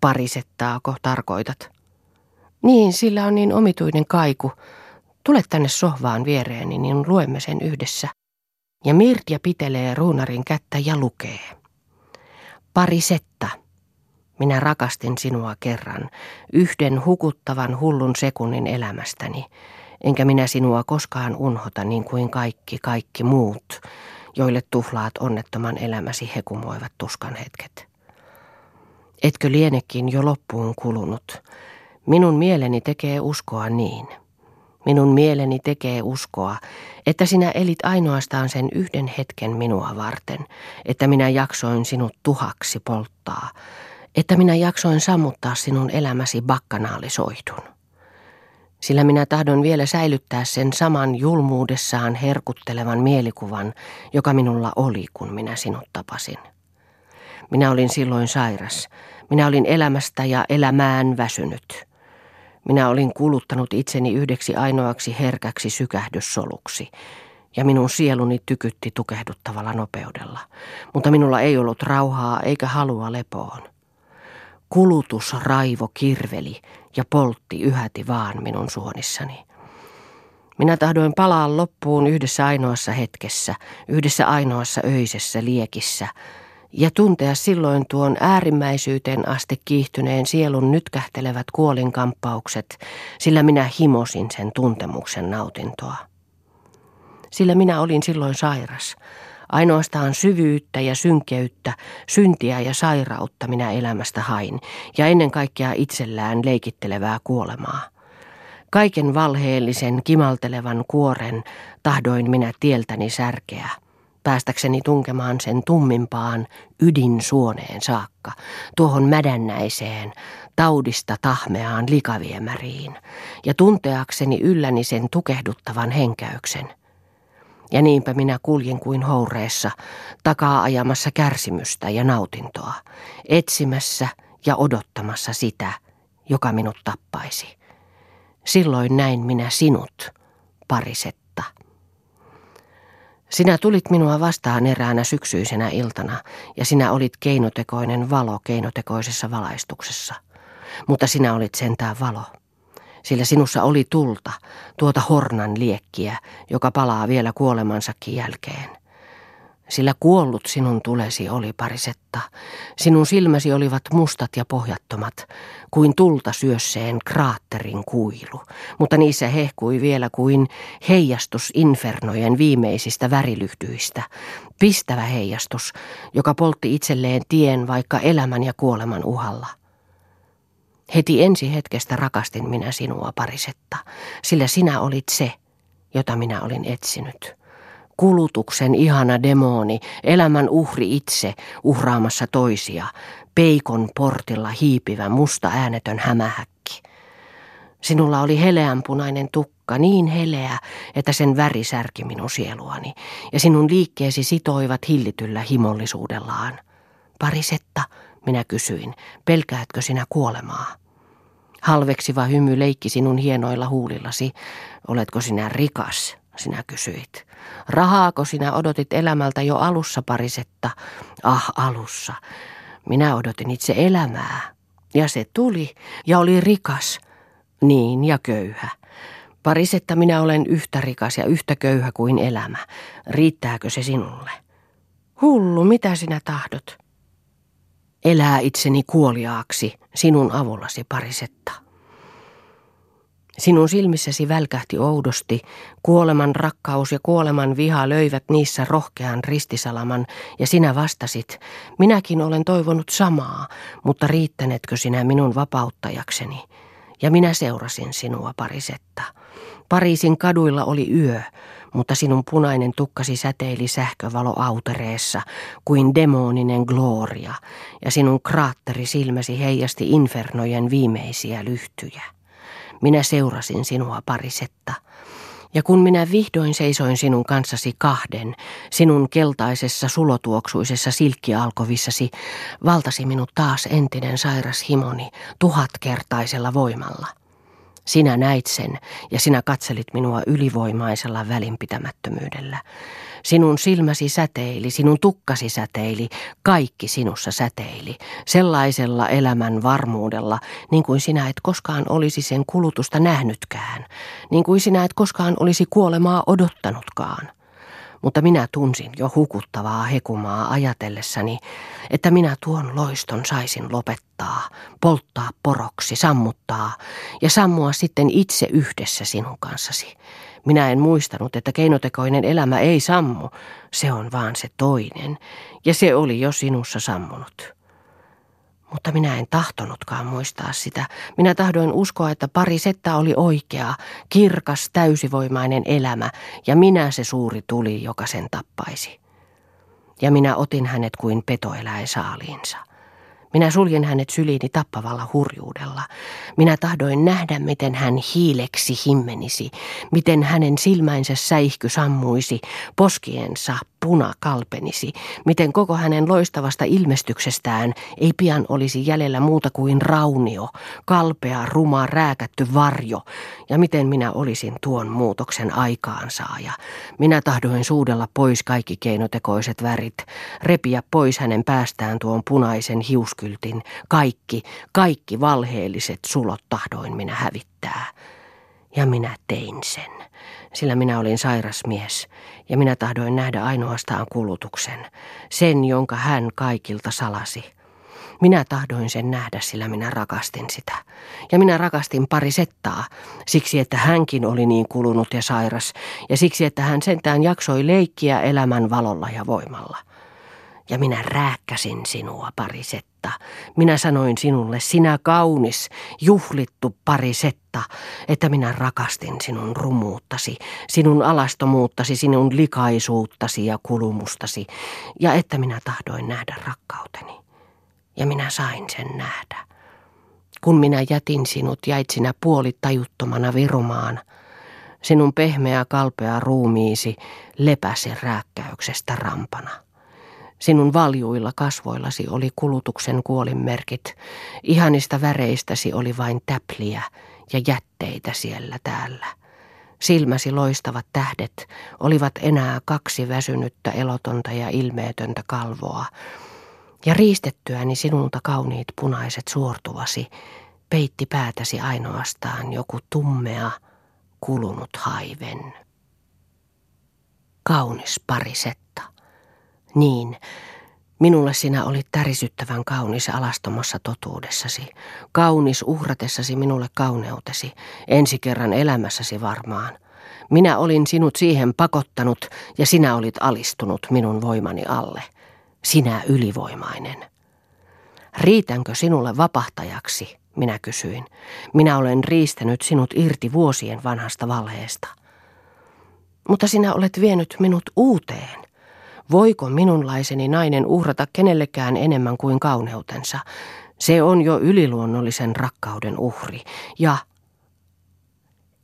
Parisettaako 0.00 0.94
tarkoitat? 1.02 1.70
Niin, 2.62 2.92
sillä 2.92 3.26
on 3.26 3.34
niin 3.34 3.52
omituinen 3.52 4.06
kaiku. 4.06 4.52
Tule 5.24 5.42
tänne 5.48 5.68
sohvaan 5.68 6.24
viereeni, 6.24 6.78
niin 6.78 7.04
luemme 7.06 7.40
sen 7.40 7.60
yhdessä. 7.60 8.08
Ja 8.84 8.94
Mirtia 8.94 9.38
pitelee 9.42 9.94
ruunarin 9.94 10.44
kättä 10.44 10.78
ja 10.78 10.96
lukee. 10.96 11.40
Parisetta. 12.74 13.63
Minä 14.38 14.60
rakastin 14.60 15.18
sinua 15.18 15.54
kerran, 15.60 16.10
yhden 16.52 17.04
hukuttavan 17.04 17.80
hullun 17.80 18.16
sekunnin 18.16 18.66
elämästäni, 18.66 19.46
enkä 20.04 20.24
minä 20.24 20.46
sinua 20.46 20.84
koskaan 20.86 21.36
unhota 21.36 21.84
niin 21.84 22.04
kuin 22.04 22.30
kaikki, 22.30 22.78
kaikki 22.82 23.24
muut, 23.24 23.80
joille 24.36 24.62
tuhlaat 24.70 25.18
onnettoman 25.20 25.78
elämäsi 25.78 26.32
hekumoivat 26.36 26.92
tuskan 26.98 27.36
hetket. 27.36 27.88
Etkö 29.22 29.50
lienekin 29.52 30.12
jo 30.12 30.24
loppuun 30.24 30.74
kulunut? 30.76 31.42
Minun 32.06 32.34
mieleni 32.34 32.80
tekee 32.80 33.20
uskoa 33.20 33.68
niin. 33.68 34.06
Minun 34.86 35.08
mieleni 35.08 35.58
tekee 35.58 36.02
uskoa, 36.02 36.56
että 37.06 37.26
sinä 37.26 37.50
elit 37.50 37.78
ainoastaan 37.82 38.48
sen 38.48 38.68
yhden 38.72 39.12
hetken 39.18 39.56
minua 39.56 39.96
varten, 39.96 40.46
että 40.84 41.06
minä 41.06 41.28
jaksoin 41.28 41.84
sinut 41.84 42.12
tuhaksi 42.22 42.80
polttaa, 42.80 43.48
että 44.16 44.36
minä 44.36 44.54
jaksoin 44.54 45.00
sammuttaa 45.00 45.54
sinun 45.54 45.90
elämäsi 45.90 46.42
bakkanaalisoihdun. 46.42 47.74
Sillä 48.80 49.04
minä 49.04 49.26
tahdon 49.26 49.62
vielä 49.62 49.86
säilyttää 49.86 50.44
sen 50.44 50.72
saman 50.72 51.14
julmuudessaan 51.14 52.14
herkuttelevan 52.14 52.98
mielikuvan, 52.98 53.74
joka 54.12 54.32
minulla 54.32 54.72
oli, 54.76 55.06
kun 55.14 55.34
minä 55.34 55.56
sinut 55.56 55.84
tapasin. 55.92 56.38
Minä 57.50 57.70
olin 57.70 57.88
silloin 57.88 58.28
sairas. 58.28 58.88
Minä 59.30 59.46
olin 59.46 59.66
elämästä 59.66 60.24
ja 60.24 60.44
elämään 60.48 61.16
väsynyt. 61.16 61.84
Minä 62.68 62.88
olin 62.88 63.14
kuluttanut 63.14 63.72
itseni 63.74 64.12
yhdeksi 64.12 64.54
ainoaksi 64.54 65.16
herkäksi 65.20 65.70
sykähdyssoluksi, 65.70 66.90
ja 67.56 67.64
minun 67.64 67.90
sieluni 67.90 68.38
tykytti 68.46 68.90
tukehduttavalla 68.94 69.72
nopeudella. 69.72 70.40
Mutta 70.94 71.10
minulla 71.10 71.40
ei 71.40 71.56
ollut 71.56 71.82
rauhaa 71.82 72.40
eikä 72.40 72.66
halua 72.66 73.12
lepoon. 73.12 73.73
Kulutusraivo 74.68 75.88
kirveli 75.94 76.60
ja 76.96 77.04
poltti 77.10 77.62
yhäti 77.62 78.06
vaan 78.06 78.42
minun 78.42 78.70
suonissani. 78.70 79.44
Minä 80.58 80.76
tahdoin 80.76 81.12
palaa 81.16 81.56
loppuun 81.56 82.06
yhdessä 82.06 82.46
ainoassa 82.46 82.92
hetkessä, 82.92 83.54
yhdessä 83.88 84.26
ainoassa 84.26 84.80
öisessä 84.84 85.44
liekissä, 85.44 86.08
ja 86.72 86.90
tuntea 86.90 87.34
silloin 87.34 87.84
tuon 87.90 88.16
äärimmäisyyteen 88.20 89.28
asti 89.28 89.60
kiihtyneen 89.64 90.26
sielun 90.26 90.72
nytkähtelevät 90.72 91.46
kuolinkamppaukset, 91.52 92.78
sillä 93.18 93.42
minä 93.42 93.70
himosin 93.80 94.28
sen 94.36 94.50
tuntemuksen 94.54 95.30
nautintoa. 95.30 95.96
Sillä 97.30 97.54
minä 97.54 97.80
olin 97.80 98.02
silloin 98.02 98.34
sairas. 98.34 98.96
Ainoastaan 99.48 100.14
syvyyttä 100.14 100.80
ja 100.80 100.94
synkeyttä, 100.94 101.72
syntiä 102.08 102.60
ja 102.60 102.74
sairautta 102.74 103.48
minä 103.48 103.72
elämästä 103.72 104.20
hain, 104.20 104.60
ja 104.98 105.06
ennen 105.06 105.30
kaikkea 105.30 105.72
itsellään 105.76 106.40
leikittelevää 106.44 107.18
kuolemaa. 107.24 107.82
Kaiken 108.70 109.14
valheellisen, 109.14 110.00
kimaltelevan 110.04 110.84
kuoren 110.88 111.44
tahdoin 111.82 112.30
minä 112.30 112.52
tieltäni 112.60 113.10
särkeä, 113.10 113.68
päästäkseni 114.22 114.80
tunkemaan 114.84 115.40
sen 115.40 115.62
tummimpaan 115.66 116.46
ydinsuoneen 116.82 117.80
saakka, 117.80 118.32
tuohon 118.76 119.04
mädännäiseen, 119.04 120.12
taudista 120.56 121.16
tahmeaan 121.22 121.84
likaviemäriin, 121.90 122.94
ja 123.46 123.54
tunteakseni 123.54 124.40
ylläni 124.40 124.84
sen 124.84 125.06
tukehduttavan 125.10 125.90
henkäyksen. 125.90 126.68
Ja 127.72 127.82
niinpä 127.82 128.14
minä 128.14 128.38
kuljin 128.42 128.80
kuin 128.80 129.02
houreessa, 129.02 129.70
takaa 130.22 130.62
ajamassa 130.62 131.10
kärsimystä 131.14 131.90
ja 131.90 132.04
nautintoa, 132.04 132.72
etsimässä 133.28 134.08
ja 134.46 134.56
odottamassa 134.56 135.32
sitä, 135.32 135.72
joka 136.28 136.52
minut 136.52 136.76
tappaisi. 136.84 137.58
Silloin 138.44 138.96
näin 138.96 139.20
minä 139.20 139.50
sinut, 139.50 140.10
parisetta. 140.68 141.42
Sinä 143.30 143.58
tulit 143.58 143.90
minua 143.90 144.20
vastaan 144.20 144.66
eräänä 144.66 145.04
syksyisenä 145.04 145.68
iltana, 145.68 146.22
ja 146.56 146.64
sinä 146.64 146.92
olit 146.92 147.16
keinotekoinen 147.16 148.10
valo 148.10 148.38
keinotekoisessa 148.44 149.30
valaistuksessa. 149.30 150.14
Mutta 150.88 151.06
sinä 151.06 151.34
olit 151.34 151.54
sentään 151.54 151.96
valo, 152.00 152.22
sillä 153.04 153.24
sinussa 153.24 153.62
oli 153.62 153.84
tulta, 153.90 154.32
tuota 154.78 155.00
hornan 155.00 155.58
liekkiä, 155.58 156.18
joka 156.50 156.70
palaa 156.70 157.08
vielä 157.08 157.32
kuolemansakin 157.34 158.16
jälkeen 158.16 158.84
sillä 159.68 159.94
kuollut 160.00 160.46
sinun 160.46 160.80
tulesi 160.84 161.28
oli 161.28 161.52
parisetta. 161.52 162.20
Sinun 162.78 163.06
silmäsi 163.06 163.52
olivat 163.52 163.82
mustat 163.92 164.30
ja 164.36 164.44
pohjattomat, 164.44 165.14
kuin 165.70 165.92
tulta 165.96 166.32
syösseen 166.32 166.98
kraatterin 167.04 167.84
kuilu, 167.84 168.40
mutta 168.78 168.96
niissä 168.96 169.28
hehkui 169.28 169.80
vielä 169.80 170.08
kuin 170.12 170.48
heijastus 170.88 171.50
infernojen 171.54 172.38
viimeisistä 172.38 173.10
värilyhtyistä, 173.10 174.02
pistävä 174.60 175.02
heijastus, 175.02 175.72
joka 176.14 176.34
poltti 176.34 176.74
itselleen 176.74 177.22
tien 177.28 177.66
vaikka 177.66 177.98
elämän 177.98 178.42
ja 178.42 178.52
kuoleman 178.56 179.04
uhalla. 179.04 179.46
Heti 180.94 181.22
ensi 181.22 181.54
hetkestä 181.54 181.96
rakastin 181.96 182.48
minä 182.48 182.72
sinua 182.72 183.12
parisetta, 183.14 183.76
sillä 184.22 184.46
sinä 184.46 184.80
olit 184.80 185.08
se, 185.10 185.32
jota 185.94 186.16
minä 186.16 186.42
olin 186.42 186.64
etsinyt 186.64 187.34
kulutuksen 187.96 188.74
ihana 188.74 189.22
demoni, 189.22 189.80
elämän 190.04 190.48
uhri 190.48 190.96
itse 190.96 191.34
uhraamassa 191.62 192.26
toisia, 192.32 192.86
peikon 193.34 193.88
portilla 193.96 194.48
hiipivä 194.48 195.08
musta 195.08 195.48
äänetön 195.48 195.98
hämähäkki. 195.98 196.82
Sinulla 197.80 198.20
oli 198.20 198.40
heleänpunainen 198.40 199.28
tukka, 199.32 199.78
niin 199.78 200.06
heleä, 200.06 200.58
että 200.94 201.12
sen 201.12 201.36
väri 201.36 201.64
särki 201.64 202.04
minun 202.04 202.30
sieluani, 202.30 202.94
ja 203.32 203.40
sinun 203.40 203.70
liikkeesi 203.70 204.24
sitoivat 204.24 204.88
hillityllä 204.88 205.40
himollisuudellaan. 205.40 206.60
Parisetta, 207.18 207.82
minä 208.26 208.44
kysyin, 208.44 208.94
pelkäätkö 209.24 209.82
sinä 209.82 210.04
kuolemaa? 210.08 210.83
Halveksiva 211.64 212.24
hymy 212.24 212.58
leikki 212.58 212.88
sinun 212.88 213.18
hienoilla 213.18 213.68
huulillasi. 213.68 214.32
Oletko 214.88 215.20
sinä 215.20 215.48
rikas? 215.48 216.16
sinä 216.36 216.64
kysyit. 216.66 217.26
Rahaako 217.68 218.24
sinä 218.24 218.52
odotit 218.52 218.92
elämältä 218.92 219.42
jo 219.42 219.56
alussa 219.56 220.02
parisetta? 220.02 220.70
Ah, 221.22 221.52
alussa. 221.56 222.12
Minä 222.88 223.16
odotin 223.16 223.50
itse 223.50 223.74
elämää. 223.76 224.40
Ja 224.94 225.08
se 225.08 225.26
tuli 225.34 225.74
ja 226.06 226.18
oli 226.18 226.40
rikas. 226.40 226.98
Niin 227.60 228.04
ja 228.04 228.18
köyhä. 228.22 228.68
Parisetta 229.42 229.96
minä 229.96 230.20
olen 230.20 230.46
yhtä 230.46 230.80
rikas 230.80 231.18
ja 231.18 231.24
yhtä 231.24 231.56
köyhä 231.56 231.92
kuin 231.94 232.18
elämä. 232.18 232.58
Riittääkö 233.06 233.70
se 233.70 233.82
sinulle? 233.82 234.30
Hullu, 235.20 235.64
mitä 235.64 235.94
sinä 235.94 236.20
tahdot? 236.24 236.83
Elää 238.04 238.38
itseni 238.38 238.82
kuoliaaksi 238.86 239.74
sinun 239.94 240.32
avullasi 240.32 240.84
parisetta. 240.88 241.52
Sinun 243.38 243.68
silmissäsi 243.68 244.28
välkähti 244.28 244.78
oudosti, 244.78 245.40
kuoleman 245.82 246.36
rakkaus 246.36 246.92
ja 246.92 246.98
kuoleman 247.02 247.56
viha 247.56 247.88
löivät 247.88 248.24
niissä 248.30 248.66
rohkean 248.68 249.24
ristisalaman, 249.24 250.06
ja 250.38 250.46
sinä 250.46 250.74
vastasit, 250.74 251.40
minäkin 251.78 252.20
olen 252.22 252.44
toivonut 252.44 252.88
samaa, 252.88 253.48
mutta 253.84 254.06
riittänetkö 254.06 254.76
sinä 254.76 255.04
minun 255.04 255.34
vapauttajakseni? 255.34 256.44
Ja 257.02 257.10
minä 257.10 257.34
seurasin 257.34 257.92
sinua 257.92 258.32
parisetta. 258.36 259.02
Pariisin 259.68 260.18
kaduilla 260.18 260.64
oli 260.64 260.92
yö, 260.92 261.22
mutta 261.74 261.94
sinun 261.94 262.22
punainen 262.30 262.72
tukkasi 262.76 263.16
säteili 263.16 263.68
sähkövalo 263.68 264.34
autereessa 264.36 265.22
kuin 265.64 265.94
demoninen 265.94 266.62
gloria, 266.62 267.34
ja 267.84 267.90
sinun 267.90 268.22
kraatteri 268.22 268.86
silmäsi 268.86 269.40
heijasti 269.40 269.90
infernojen 269.90 270.70
viimeisiä 270.70 271.44
lyhtyjä. 271.44 272.02
Minä 272.82 273.02
seurasin 273.02 273.64
sinua 273.64 274.02
parisetta. 274.06 274.72
Ja 275.54 275.62
kun 275.62 275.78
minä 275.78 276.06
vihdoin 276.10 276.54
seisoin 276.54 276.96
sinun 276.96 277.24
kanssasi 277.24 277.74
kahden, 277.78 278.34
sinun 278.70 279.08
keltaisessa 279.10 279.88
sulotuoksuisessa 279.88 280.90
silkkialkovissasi, 280.90 282.10
valtasi 282.64 283.06
minut 283.06 283.30
taas 283.34 283.68
entinen 283.70 284.18
sairas 284.18 284.68
himoni 284.68 285.10
tuhatkertaisella 285.38 286.54
voimalla. 286.54 287.23
Sinä 287.84 288.16
näit 288.16 288.46
sen 288.46 288.78
ja 289.10 289.20
sinä 289.20 289.42
katselit 289.42 289.86
minua 289.94 290.22
ylivoimaisella 290.26 291.28
välinpitämättömyydellä. 291.28 292.58
Sinun 293.24 293.58
silmäsi 293.58 294.08
säteili, 294.08 294.70
sinun 294.70 294.98
tukkasi 295.00 295.48
säteili, 295.48 296.08
kaikki 296.42 296.88
sinussa 296.88 297.30
säteili, 297.30 297.96
sellaisella 298.26 299.08
elämän 299.08 299.62
varmuudella, 299.62 300.38
niin 300.70 300.82
kuin 300.82 301.00
sinä 301.00 301.28
et 301.28 301.36
koskaan 301.42 301.84
olisi 301.88 302.22
sen 302.22 302.42
kulutusta 302.46 303.00
nähnytkään, 303.00 303.86
niin 304.30 304.44
kuin 304.44 304.60
sinä 304.60 304.84
et 304.84 304.94
koskaan 304.94 305.36
olisi 305.40 305.64
kuolemaa 305.70 306.22
odottanutkaan 306.26 307.33
mutta 308.04 308.22
minä 308.22 308.48
tunsin 308.52 308.92
jo 308.96 309.12
hukuttavaa 309.14 309.82
hekumaa 309.82 310.50
ajatellessani, 310.50 311.38
että 311.90 312.10
minä 312.10 312.36
tuon 312.44 312.76
loiston 312.76 313.26
saisin 313.26 313.72
lopettaa, 313.72 314.48
polttaa 314.80 315.30
poroksi, 315.42 315.96
sammuttaa 315.96 316.72
ja 317.22 317.30
sammua 317.30 317.72
sitten 317.72 318.10
itse 318.10 318.46
yhdessä 318.52 319.04
sinun 319.04 319.36
kanssasi. 319.40 319.96
Minä 320.46 320.70
en 320.70 320.80
muistanut, 320.80 321.36
että 321.36 321.52
keinotekoinen 321.52 322.24
elämä 322.24 322.60
ei 322.60 322.80
sammu, 322.80 323.28
se 323.72 323.92
on 323.92 324.12
vaan 324.12 324.36
se 324.36 324.48
toinen, 324.56 325.18
ja 325.64 325.74
se 325.74 325.94
oli 325.94 326.20
jo 326.20 326.32
sinussa 326.32 326.80
sammunut. 326.80 327.54
Mutta 328.74 328.92
minä 328.92 329.16
en 329.16 329.26
tahtonutkaan 329.30 330.06
muistaa 330.06 330.52
sitä. 330.52 330.88
Minä 331.16 331.34
tahdoin 331.34 331.72
uskoa, 331.72 332.10
että 332.10 332.28
pari 332.28 332.58
setta 332.58 332.96
oli 332.96 333.14
oikea, 333.16 333.74
kirkas, 334.08 334.70
täysivoimainen 334.72 335.62
elämä, 335.66 336.10
ja 336.46 336.56
minä 336.56 336.90
se 336.90 337.04
suuri 337.04 337.42
tuli, 337.46 337.82
joka 337.82 338.06
sen 338.06 338.26
tappaisi. 338.30 339.00
Ja 340.02 340.10
minä 340.10 340.36
otin 340.36 340.66
hänet 340.66 340.96
kuin 340.96 341.22
petoeläin 341.26 341.88
saaliinsa. 341.88 342.56
Minä 343.32 343.50
suljen 343.50 343.84
hänet 343.84 344.10
syliini 344.10 344.48
tappavalla 344.52 345.08
hurjuudella. 345.12 345.82
Minä 346.36 346.56
tahdoin 346.56 347.04
nähdä, 347.04 347.38
miten 347.38 347.74
hän 347.74 347.94
hiileksi 348.14 348.74
himmenisi, 348.86 349.50
miten 349.92 350.22
hänen 350.22 350.58
silmäinsä 350.58 351.14
säihky 351.14 351.68
sammuisi, 351.68 352.40
poskiensa 352.76 353.56
puna 353.84 354.12
kalpenisi, 354.20 354.92
miten 355.24 355.52
koko 355.52 355.74
hänen 355.74 356.08
loistavasta 356.08 356.64
ilmestyksestään 356.64 357.72
ei 357.98 358.12
pian 358.16 358.46
olisi 358.48 358.86
jäljellä 358.86 359.20
muuta 359.20 359.50
kuin 359.52 359.82
raunio, 359.82 360.48
kalpea, 360.84 361.46
ruma, 361.46 361.86
rääkätty 361.86 362.46
varjo, 362.54 363.00
ja 363.50 363.58
miten 363.58 363.86
minä 363.86 364.12
olisin 364.12 364.54
tuon 364.60 364.88
muutoksen 364.88 365.54
aikaansaaja. 365.56 366.52
Minä 366.98 367.20
tahdoin 367.24 367.64
suudella 367.64 368.08
pois 368.14 368.42
kaikki 368.42 368.76
keinotekoiset 368.76 369.62
värit, 369.62 369.94
repiä 370.42 370.82
pois 370.90 371.18
hänen 371.18 371.44
päästään 371.44 371.98
tuon 371.98 372.22
punaisen 372.28 372.80
hiuskyltin, 372.80 373.62
kaikki, 373.88 374.42
kaikki 374.72 375.20
valheelliset 375.20 376.00
sulot 376.06 376.44
tahdoin 376.48 376.96
minä 376.96 377.14
hävittää. 377.14 377.86
Ja 378.76 378.86
minä 378.86 379.16
tein 379.26 379.56
sen. 379.64 380.13
sillä 380.54 380.74
minä 380.74 380.98
olin 380.98 381.18
sairas 381.18 381.60
mies 381.66 382.08
ja 382.48 382.58
minä 382.58 382.76
tahdoin 382.76 383.16
nähdä 383.16 383.44
ainoastaan 383.44 384.06
kulutuksen, 384.12 384.86
sen 385.30 385.64
jonka 385.64 385.96
hän 385.96 386.28
kaikilta 386.34 386.90
salasi. 386.90 387.44
Minä 388.20 388.44
tahdoin 388.48 388.90
sen 388.90 389.10
nähdä, 389.10 389.40
sillä 389.40 389.68
minä 389.68 389.90
rakastin 389.90 390.50
sitä. 390.50 390.72
Ja 391.32 391.38
minä 391.38 391.58
rakastin 391.58 392.06
pari 392.08 392.30
settaa, 392.30 392.84
siksi 393.26 393.58
että 393.58 393.76
hänkin 393.76 394.26
oli 394.26 394.46
niin 394.46 394.66
kulunut 394.68 395.14
ja 395.14 395.22
sairas, 395.22 395.72
ja 396.08 396.16
siksi 396.16 396.44
että 396.44 396.62
hän 396.62 396.82
sentään 396.82 397.22
jaksoi 397.22 397.66
leikkiä 397.66 398.20
elämän 398.20 398.70
valolla 398.70 399.08
ja 399.10 399.26
voimalla. 399.26 399.78
Ja 400.70 400.78
minä 400.78 401.02
rääkkäsin 401.02 401.86
sinua, 401.86 402.30
parisetta. 402.36 403.10
Minä 403.56 403.76
sanoin 403.76 404.18
sinulle, 404.18 404.60
sinä 404.60 404.98
kaunis, 405.02 405.68
juhlittu 406.00 406.76
parisetta, 406.84 407.62
että 408.08 408.28
minä 408.28 408.52
rakastin 408.52 409.16
sinun 409.22 409.56
rumuuttasi, 409.56 410.36
sinun 410.68 411.02
alastomuuttasi, 411.02 411.96
sinun 411.96 412.36
likaisuuttasi 412.36 413.46
ja 413.46 413.58
kulumustasi, 413.62 414.46
ja 415.00 415.14
että 415.14 415.38
minä 415.38 415.60
tahdoin 415.64 416.08
nähdä 416.08 416.36
rakkauteni 416.46 417.20
ja 417.96 418.06
minä 418.06 418.30
sain 418.30 418.64
sen 418.76 418.98
nähdä. 418.98 419.46
Kun 420.40 420.56
minä 420.56 420.84
jätin 420.90 421.26
sinut, 421.26 421.58
jäit 421.66 421.90
sinä 421.90 422.14
puolitajuttomana 422.20 423.34
virumaan. 423.34 424.00
Sinun 424.82 425.12
pehmeä 425.12 425.64
kalpea 425.68 426.20
ruumiisi 426.20 426.96
lepäsi 427.38 427.90
rääkkäyksestä 428.02 428.96
rampana. 428.96 429.50
Sinun 430.44 430.72
valjuilla 430.72 431.32
kasvoillasi 431.36 432.08
oli 432.08 432.30
kulutuksen 432.36 433.02
kuolinmerkit. 433.02 433.94
Ihanista 434.42 435.00
väreistäsi 435.00 435.72
oli 435.72 435.96
vain 435.96 436.20
täpliä 436.26 436.82
ja 437.32 437.40
jätteitä 437.46 438.12
siellä 438.12 438.58
täällä. 438.64 439.06
Silmäsi 439.80 440.32
loistavat 440.32 440.86
tähdet 440.92 441.48
olivat 441.80 442.12
enää 442.20 442.60
kaksi 442.64 443.08
väsynyttä 443.08 443.70
elotonta 443.70 444.32
ja 444.32 444.48
ilmeetöntä 444.48 445.22
kalvoa, 445.26 445.84
ja 446.86 446.94
riistettyäni 446.94 447.76
sinulta 447.76 448.18
kauniit 448.22 448.68
punaiset 448.80 449.28
suortuvasi, 449.28 450.06
peitti 450.70 451.06
päätäsi 451.06 451.60
ainoastaan 451.60 452.52
joku 452.52 452.78
tummea, 452.90 453.50
kulunut 454.20 454.76
haiven. 454.76 455.54
Kaunis 457.42 458.00
parisetta. 458.06 458.93
Niin, 459.74 460.16
minulle 460.98 461.34
sinä 461.34 461.64
olit 461.64 461.86
tärisyttävän 461.92 462.64
kaunis 462.64 463.08
alastomassa 463.08 463.78
totuudessasi, 463.82 464.68
kaunis 465.12 465.64
uhratessasi 465.66 466.36
minulle 466.36 466.66
kauneutesi, 466.74 467.52
ensi 467.88 468.18
kerran 468.18 468.52
elämässäsi 468.52 469.20
varmaan. 469.20 469.78
Minä 470.30 470.58
olin 470.58 470.86
sinut 470.86 471.16
siihen 471.16 471.54
pakottanut 471.54 472.28
ja 472.58 472.66
sinä 472.66 472.96
olit 472.96 473.14
alistunut 473.20 473.86
minun 473.90 474.20
voimani 474.20 474.64
alle 474.68 475.02
sinä 475.64 476.02
ylivoimainen. 476.08 477.04
Riitänkö 478.18 478.74
sinulle 478.74 479.16
vapahtajaksi, 479.16 480.16
minä 480.36 480.58
kysyin. 480.62 481.04
Minä 481.54 481.78
olen 481.78 482.04
riistänyt 482.04 482.62
sinut 482.62 482.90
irti 482.94 483.32
vuosien 483.32 483.84
vanhasta 483.84 484.28
valheesta. 484.28 484.88
Mutta 486.28 486.48
sinä 486.48 486.74
olet 486.74 487.00
vienyt 487.00 487.36
minut 487.38 487.62
uuteen. 487.76 488.43
Voiko 489.10 489.48
minunlaiseni 489.48 490.28
nainen 490.28 490.66
uhrata 490.66 491.06
kenellekään 491.12 491.76
enemmän 491.76 492.16
kuin 492.16 492.40
kauneutensa? 492.40 493.18
Se 493.78 494.02
on 494.02 494.22
jo 494.22 494.38
yliluonnollisen 494.40 495.36
rakkauden 495.36 495.98
uhri. 495.98 496.40
Ja 496.78 496.96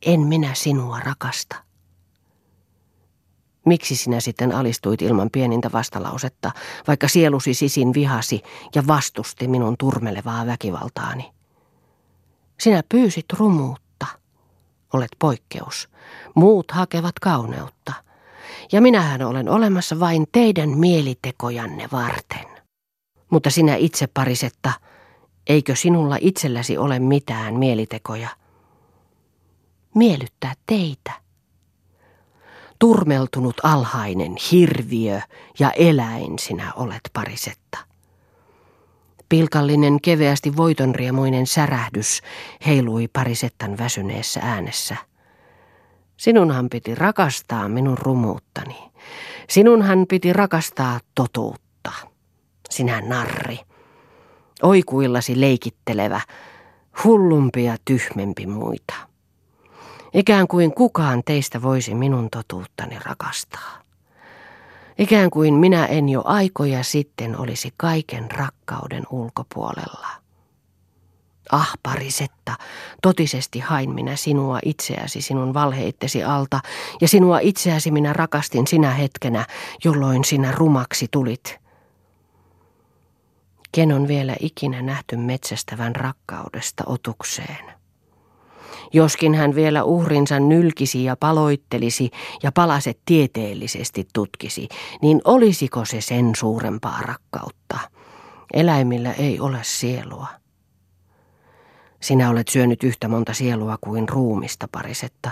en 0.05 0.19
minä 0.19 0.53
sinua 0.53 0.99
rakasta. 0.99 1.55
Miksi 3.65 3.95
sinä 3.95 4.19
sitten 4.19 4.51
alistuit 4.55 5.01
ilman 5.01 5.29
pienintä 5.31 5.71
vastalausetta, 5.71 6.51
vaikka 6.87 7.07
sielusi 7.07 7.53
sisin 7.53 7.93
vihasi 7.93 8.41
ja 8.75 8.87
vastusti 8.87 9.47
minun 9.47 9.75
turmelevaa 9.77 10.45
väkivaltaani? 10.45 11.31
Sinä 12.59 12.83
pyysit 12.89 13.25
rumuutta. 13.33 14.05
Olet 14.93 15.11
poikkeus. 15.19 15.89
Muut 16.35 16.71
hakevat 16.71 17.19
kauneutta. 17.19 17.93
Ja 18.71 18.81
minähän 18.81 19.21
olen 19.21 19.49
olemassa 19.49 19.99
vain 19.99 20.27
teidän 20.31 20.69
mielitekojanne 20.69 21.89
varten. 21.91 22.45
Mutta 23.29 23.49
sinä 23.49 23.75
itse 23.75 24.07
parisetta, 24.07 24.73
eikö 25.47 25.75
sinulla 25.75 26.17
itselläsi 26.21 26.77
ole 26.77 26.99
mitään 26.99 27.55
mielitekoja? 27.55 28.29
Miellyttää 29.95 30.53
teitä 30.67 31.11
turmeltunut 32.79 33.55
alhainen 33.63 34.35
hirviö 34.51 35.21
ja 35.59 35.71
eläin 35.71 36.39
sinä 36.39 36.73
olet 36.73 37.01
parisetta. 37.13 37.77
Pilkallinen 39.29 40.01
keveästi 40.01 40.57
voitonriemuinen 40.57 41.47
särähdys 41.47 42.21
heilui 42.65 43.07
parisettan 43.07 43.77
väsyneessä 43.77 44.39
äänessä. 44.43 44.95
Sinunhan 46.21 46.69
piti 46.69 46.95
rakastaa 46.95 47.69
minun 47.69 47.97
rumuuttani. 47.97 48.91
Sinunhan 49.49 50.05
piti 50.09 50.33
rakastaa 50.33 50.99
totuutta. 51.15 51.91
Sinä 52.69 53.01
narri. 53.01 53.59
Oikuillasi 54.61 55.41
leikittelevä, 55.41 56.21
hullumpi 57.03 57.63
ja 57.63 57.77
tyhmempi 57.85 58.47
muita. 58.47 58.93
Ikään 60.13 60.47
kuin 60.47 60.73
kukaan 60.73 61.21
teistä 61.25 61.61
voisi 61.61 61.95
minun 61.95 62.29
totuuttani 62.29 62.97
rakastaa. 63.05 63.81
Ikään 64.97 65.29
kuin 65.29 65.53
minä 65.53 65.85
en 65.85 66.09
jo 66.09 66.21
aikoja 66.25 66.83
sitten 66.83 67.37
olisi 67.37 67.73
kaiken 67.77 68.31
rakkauden 68.31 69.03
ulkopuolella. 69.11 70.07
Ah, 71.51 71.71
parisetta, 71.83 72.55
totisesti 73.01 73.59
hain 73.59 73.89
minä 73.89 74.15
sinua 74.15 74.59
itseäsi 74.65 75.21
sinun 75.21 75.53
valheittesi 75.53 76.23
alta, 76.23 76.59
ja 77.01 77.07
sinua 77.07 77.39
itseäsi 77.39 77.91
minä 77.91 78.13
rakastin 78.13 78.67
sinä 78.67 78.91
hetkenä, 78.91 79.45
jolloin 79.83 80.23
sinä 80.25 80.51
rumaksi 80.51 81.07
tulit. 81.11 81.59
Ken 83.71 83.91
on 83.91 84.07
vielä 84.07 84.35
ikinä 84.39 84.81
nähty 84.81 85.17
metsästävän 85.17 85.95
rakkaudesta 85.95 86.83
otukseen? 86.85 87.71
Joskin 88.93 89.35
hän 89.35 89.55
vielä 89.55 89.83
uhrinsa 89.83 90.39
nylkisi 90.39 91.03
ja 91.03 91.15
paloittelisi 91.15 92.11
ja 92.43 92.51
palaset 92.51 92.99
tieteellisesti 93.05 94.07
tutkisi, 94.13 94.67
niin 95.01 95.21
olisiko 95.25 95.85
se 95.85 96.01
sen 96.01 96.31
suurempaa 96.35 97.01
rakkautta? 97.01 97.79
Eläimillä 98.53 99.13
ei 99.13 99.39
ole 99.39 99.59
sielua. 99.61 100.40
Sinä 102.01 102.29
olet 102.29 102.47
syönyt 102.47 102.83
yhtä 102.83 103.07
monta 103.07 103.33
sielua 103.33 103.77
kuin 103.81 104.09
ruumista 104.09 104.67
parisetta 104.71 105.31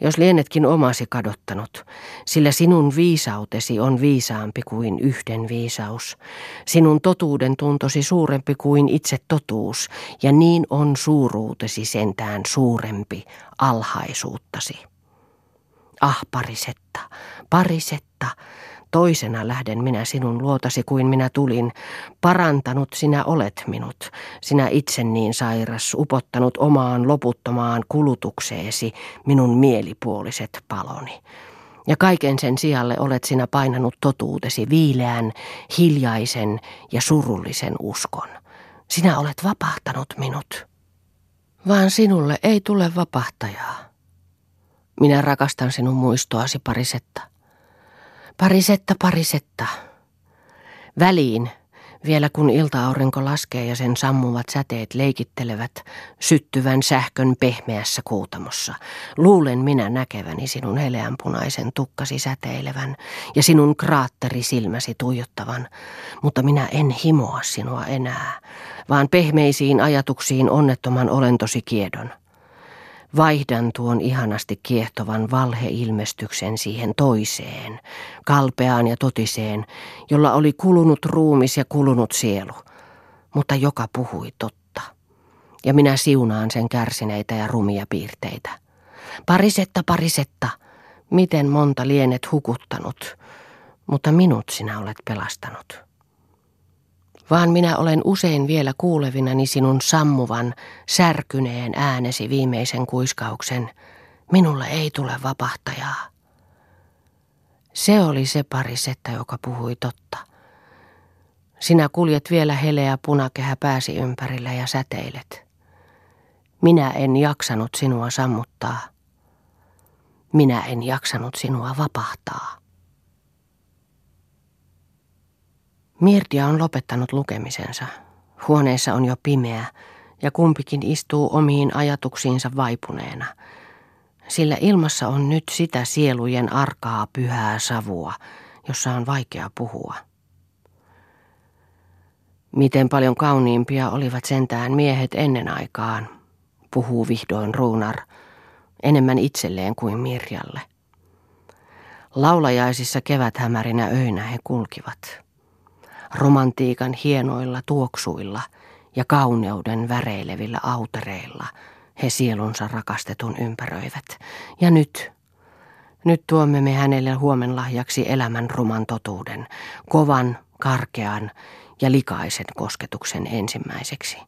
jos 0.00 0.18
lienetkin 0.18 0.66
omasi 0.66 1.04
kadottanut, 1.08 1.84
sillä 2.26 2.52
sinun 2.52 2.96
viisautesi 2.96 3.80
on 3.80 4.00
viisaampi 4.00 4.62
kuin 4.62 4.98
yhden 4.98 5.48
viisaus. 5.48 6.18
Sinun 6.66 7.00
totuuden 7.00 7.56
tuntosi 7.56 8.02
suurempi 8.02 8.54
kuin 8.54 8.88
itse 8.88 9.16
totuus, 9.28 9.88
ja 10.22 10.32
niin 10.32 10.66
on 10.70 10.96
suuruutesi 10.96 11.84
sentään 11.84 12.42
suurempi 12.46 13.24
alhaisuuttasi. 13.58 14.78
Ah, 16.00 16.18
parisetta, 16.30 17.00
parisetta, 17.50 18.26
Toisena 18.90 19.48
lähden 19.48 19.84
minä 19.84 20.04
sinun 20.04 20.42
luotasi 20.42 20.82
kuin 20.82 21.06
minä 21.06 21.30
tulin. 21.32 21.72
Parantanut 22.20 22.88
sinä 22.94 23.24
olet 23.24 23.64
minut, 23.66 24.10
sinä 24.42 24.68
itse 24.68 25.04
niin 25.04 25.34
sairas, 25.34 25.94
upottanut 25.94 26.56
omaan 26.56 27.08
loputtomaan 27.08 27.82
kulutukseesi 27.88 28.92
minun 29.26 29.58
mielipuoliset 29.58 30.64
paloni. 30.68 31.20
Ja 31.86 31.96
kaiken 31.96 32.38
sen 32.38 32.58
sijalle 32.58 32.96
olet 32.98 33.24
sinä 33.24 33.46
painanut 33.46 33.94
totuutesi 34.00 34.66
viileän, 34.70 35.32
hiljaisen 35.78 36.60
ja 36.92 37.00
surullisen 37.00 37.74
uskon. 37.78 38.28
Sinä 38.88 39.18
olet 39.18 39.44
vapahtanut 39.44 40.14
minut. 40.18 40.66
Vaan 41.68 41.90
sinulle 41.90 42.38
ei 42.42 42.60
tule 42.60 42.92
vapahtajaa. 42.94 43.76
Minä 45.00 45.22
rakastan 45.22 45.72
sinun 45.72 45.94
muistoasi 45.94 46.58
parisetta. 46.58 47.20
Parisetta, 48.40 48.94
parisetta. 49.02 49.66
Väliin, 50.98 51.50
vielä 52.04 52.30
kun 52.32 52.50
iltaaurinko 52.50 53.24
laskee 53.24 53.66
ja 53.66 53.76
sen 53.76 53.96
sammuvat 53.96 54.46
säteet 54.52 54.94
leikittelevät 54.94 55.70
syttyvän 56.20 56.82
sähkön 56.82 57.34
pehmeässä 57.40 58.02
kuutamossa, 58.04 58.74
luulen 59.16 59.58
minä 59.58 59.90
näkeväni 59.90 60.46
sinun 60.46 60.78
heleänpunaisen 60.78 61.70
tukkasi 61.74 62.18
säteilevän 62.18 62.96
ja 63.36 63.42
sinun 63.42 63.76
kraatteri 63.76 64.42
silmäsi 64.42 64.94
tuijottavan, 64.98 65.68
mutta 66.22 66.42
minä 66.42 66.66
en 66.66 66.90
himoa 66.90 67.40
sinua 67.42 67.86
enää, 67.86 68.40
vaan 68.88 69.08
pehmeisiin 69.08 69.80
ajatuksiin 69.80 70.50
onnettoman 70.50 71.10
olentosi 71.10 71.62
kiedon. 71.62 72.19
Vaihdan 73.16 73.70
tuon 73.74 74.00
ihanasti 74.00 74.60
kiehtovan 74.62 75.30
valheilmestyksen 75.30 76.58
siihen 76.58 76.92
toiseen, 76.96 77.80
kalpeaan 78.26 78.86
ja 78.86 78.96
totiseen, 78.96 79.66
jolla 80.10 80.32
oli 80.32 80.52
kulunut 80.52 81.04
ruumis 81.04 81.56
ja 81.56 81.64
kulunut 81.68 82.12
sielu, 82.12 82.52
mutta 83.34 83.54
joka 83.54 83.88
puhui 83.92 84.28
totta. 84.38 84.80
Ja 85.64 85.74
minä 85.74 85.96
siunaan 85.96 86.50
sen 86.50 86.68
kärsineitä 86.68 87.34
ja 87.34 87.46
rumia 87.46 87.86
piirteitä. 87.88 88.50
Parisetta, 89.26 89.82
parisetta, 89.86 90.48
miten 91.10 91.48
monta 91.48 91.88
lienet 91.88 92.32
hukuttanut, 92.32 93.18
mutta 93.86 94.12
minut 94.12 94.44
sinä 94.50 94.78
olet 94.78 94.96
pelastanut 95.04 95.89
vaan 97.30 97.50
minä 97.50 97.76
olen 97.76 98.00
usein 98.04 98.46
vielä 98.46 98.72
kuulevinani 98.78 99.46
sinun 99.46 99.80
sammuvan, 99.80 100.54
särkyneen 100.88 101.72
äänesi 101.76 102.28
viimeisen 102.28 102.86
kuiskauksen. 102.86 103.70
Minulle 104.32 104.66
ei 104.66 104.90
tule 104.90 105.12
vapahtajaa. 105.22 106.10
Se 107.72 108.00
oli 108.00 108.26
se 108.26 108.42
parisetta, 108.42 109.10
joka 109.10 109.38
puhui 109.44 109.76
totta. 109.76 110.18
Sinä 111.60 111.88
kuljet 111.92 112.30
vielä 112.30 112.54
heleä 112.54 112.98
punakehä 113.06 113.56
pääsi 113.56 113.96
ympärillä 113.96 114.52
ja 114.52 114.66
säteilet. 114.66 115.44
Minä 116.62 116.90
en 116.90 117.16
jaksanut 117.16 117.70
sinua 117.76 118.10
sammuttaa. 118.10 118.78
Minä 120.32 120.60
en 120.60 120.82
jaksanut 120.82 121.34
sinua 121.34 121.74
vapahtaa. 121.78 122.59
Mirtia 126.00 126.46
on 126.46 126.58
lopettanut 126.58 127.12
lukemisensa. 127.12 127.84
Huoneessa 128.48 128.94
on 128.94 129.04
jo 129.04 129.16
pimeä 129.22 129.64
ja 130.22 130.30
kumpikin 130.30 130.82
istuu 130.82 131.36
omiin 131.36 131.76
ajatuksiinsa 131.76 132.50
vaipuneena. 132.56 133.26
Sillä 134.28 134.56
ilmassa 134.60 135.08
on 135.08 135.28
nyt 135.28 135.44
sitä 135.50 135.84
sielujen 135.84 136.52
arkaa 136.52 137.06
pyhää 137.12 137.58
savua, 137.58 138.12
jossa 138.68 138.92
on 138.92 139.06
vaikea 139.06 139.50
puhua. 139.54 139.94
Miten 142.56 142.88
paljon 142.88 143.14
kauniimpia 143.14 143.90
olivat 143.90 144.24
sentään 144.24 144.72
miehet 144.72 145.10
ennen 145.14 145.48
aikaan, 145.48 146.08
puhuu 146.74 147.08
vihdoin 147.08 147.54
Ruunar, 147.54 147.96
enemmän 148.82 149.18
itselleen 149.18 149.74
kuin 149.74 149.98
Mirjalle. 149.98 150.60
Laulajaisissa 152.14 153.00
keväthämärinä 153.00 153.86
öinä 153.86 154.22
he 154.22 154.38
kulkivat 154.44 155.29
romantiikan 156.14 156.92
hienoilla 156.92 157.60
tuoksuilla 157.66 158.42
ja 158.96 159.04
kauneuden 159.04 159.88
väreilevillä 159.88 160.58
autereilla 160.62 161.46
he 162.02 162.10
sielunsa 162.10 162.68
rakastetun 162.68 163.36
ympäröivät. 163.36 164.18
Ja 164.60 164.70
nyt, 164.70 165.12
nyt 166.04 166.22
tuomme 166.26 166.60
me 166.60 166.72
hänelle 166.72 167.12
huomenlahjaksi 167.12 168.04
elämän 168.08 168.50
ruman 168.50 168.86
totuuden, 168.86 169.46
kovan, 169.88 170.38
karkean 170.60 171.30
ja 171.82 171.90
likaisen 171.92 172.46
kosketuksen 172.56 173.26
ensimmäiseksi. 173.26 174.18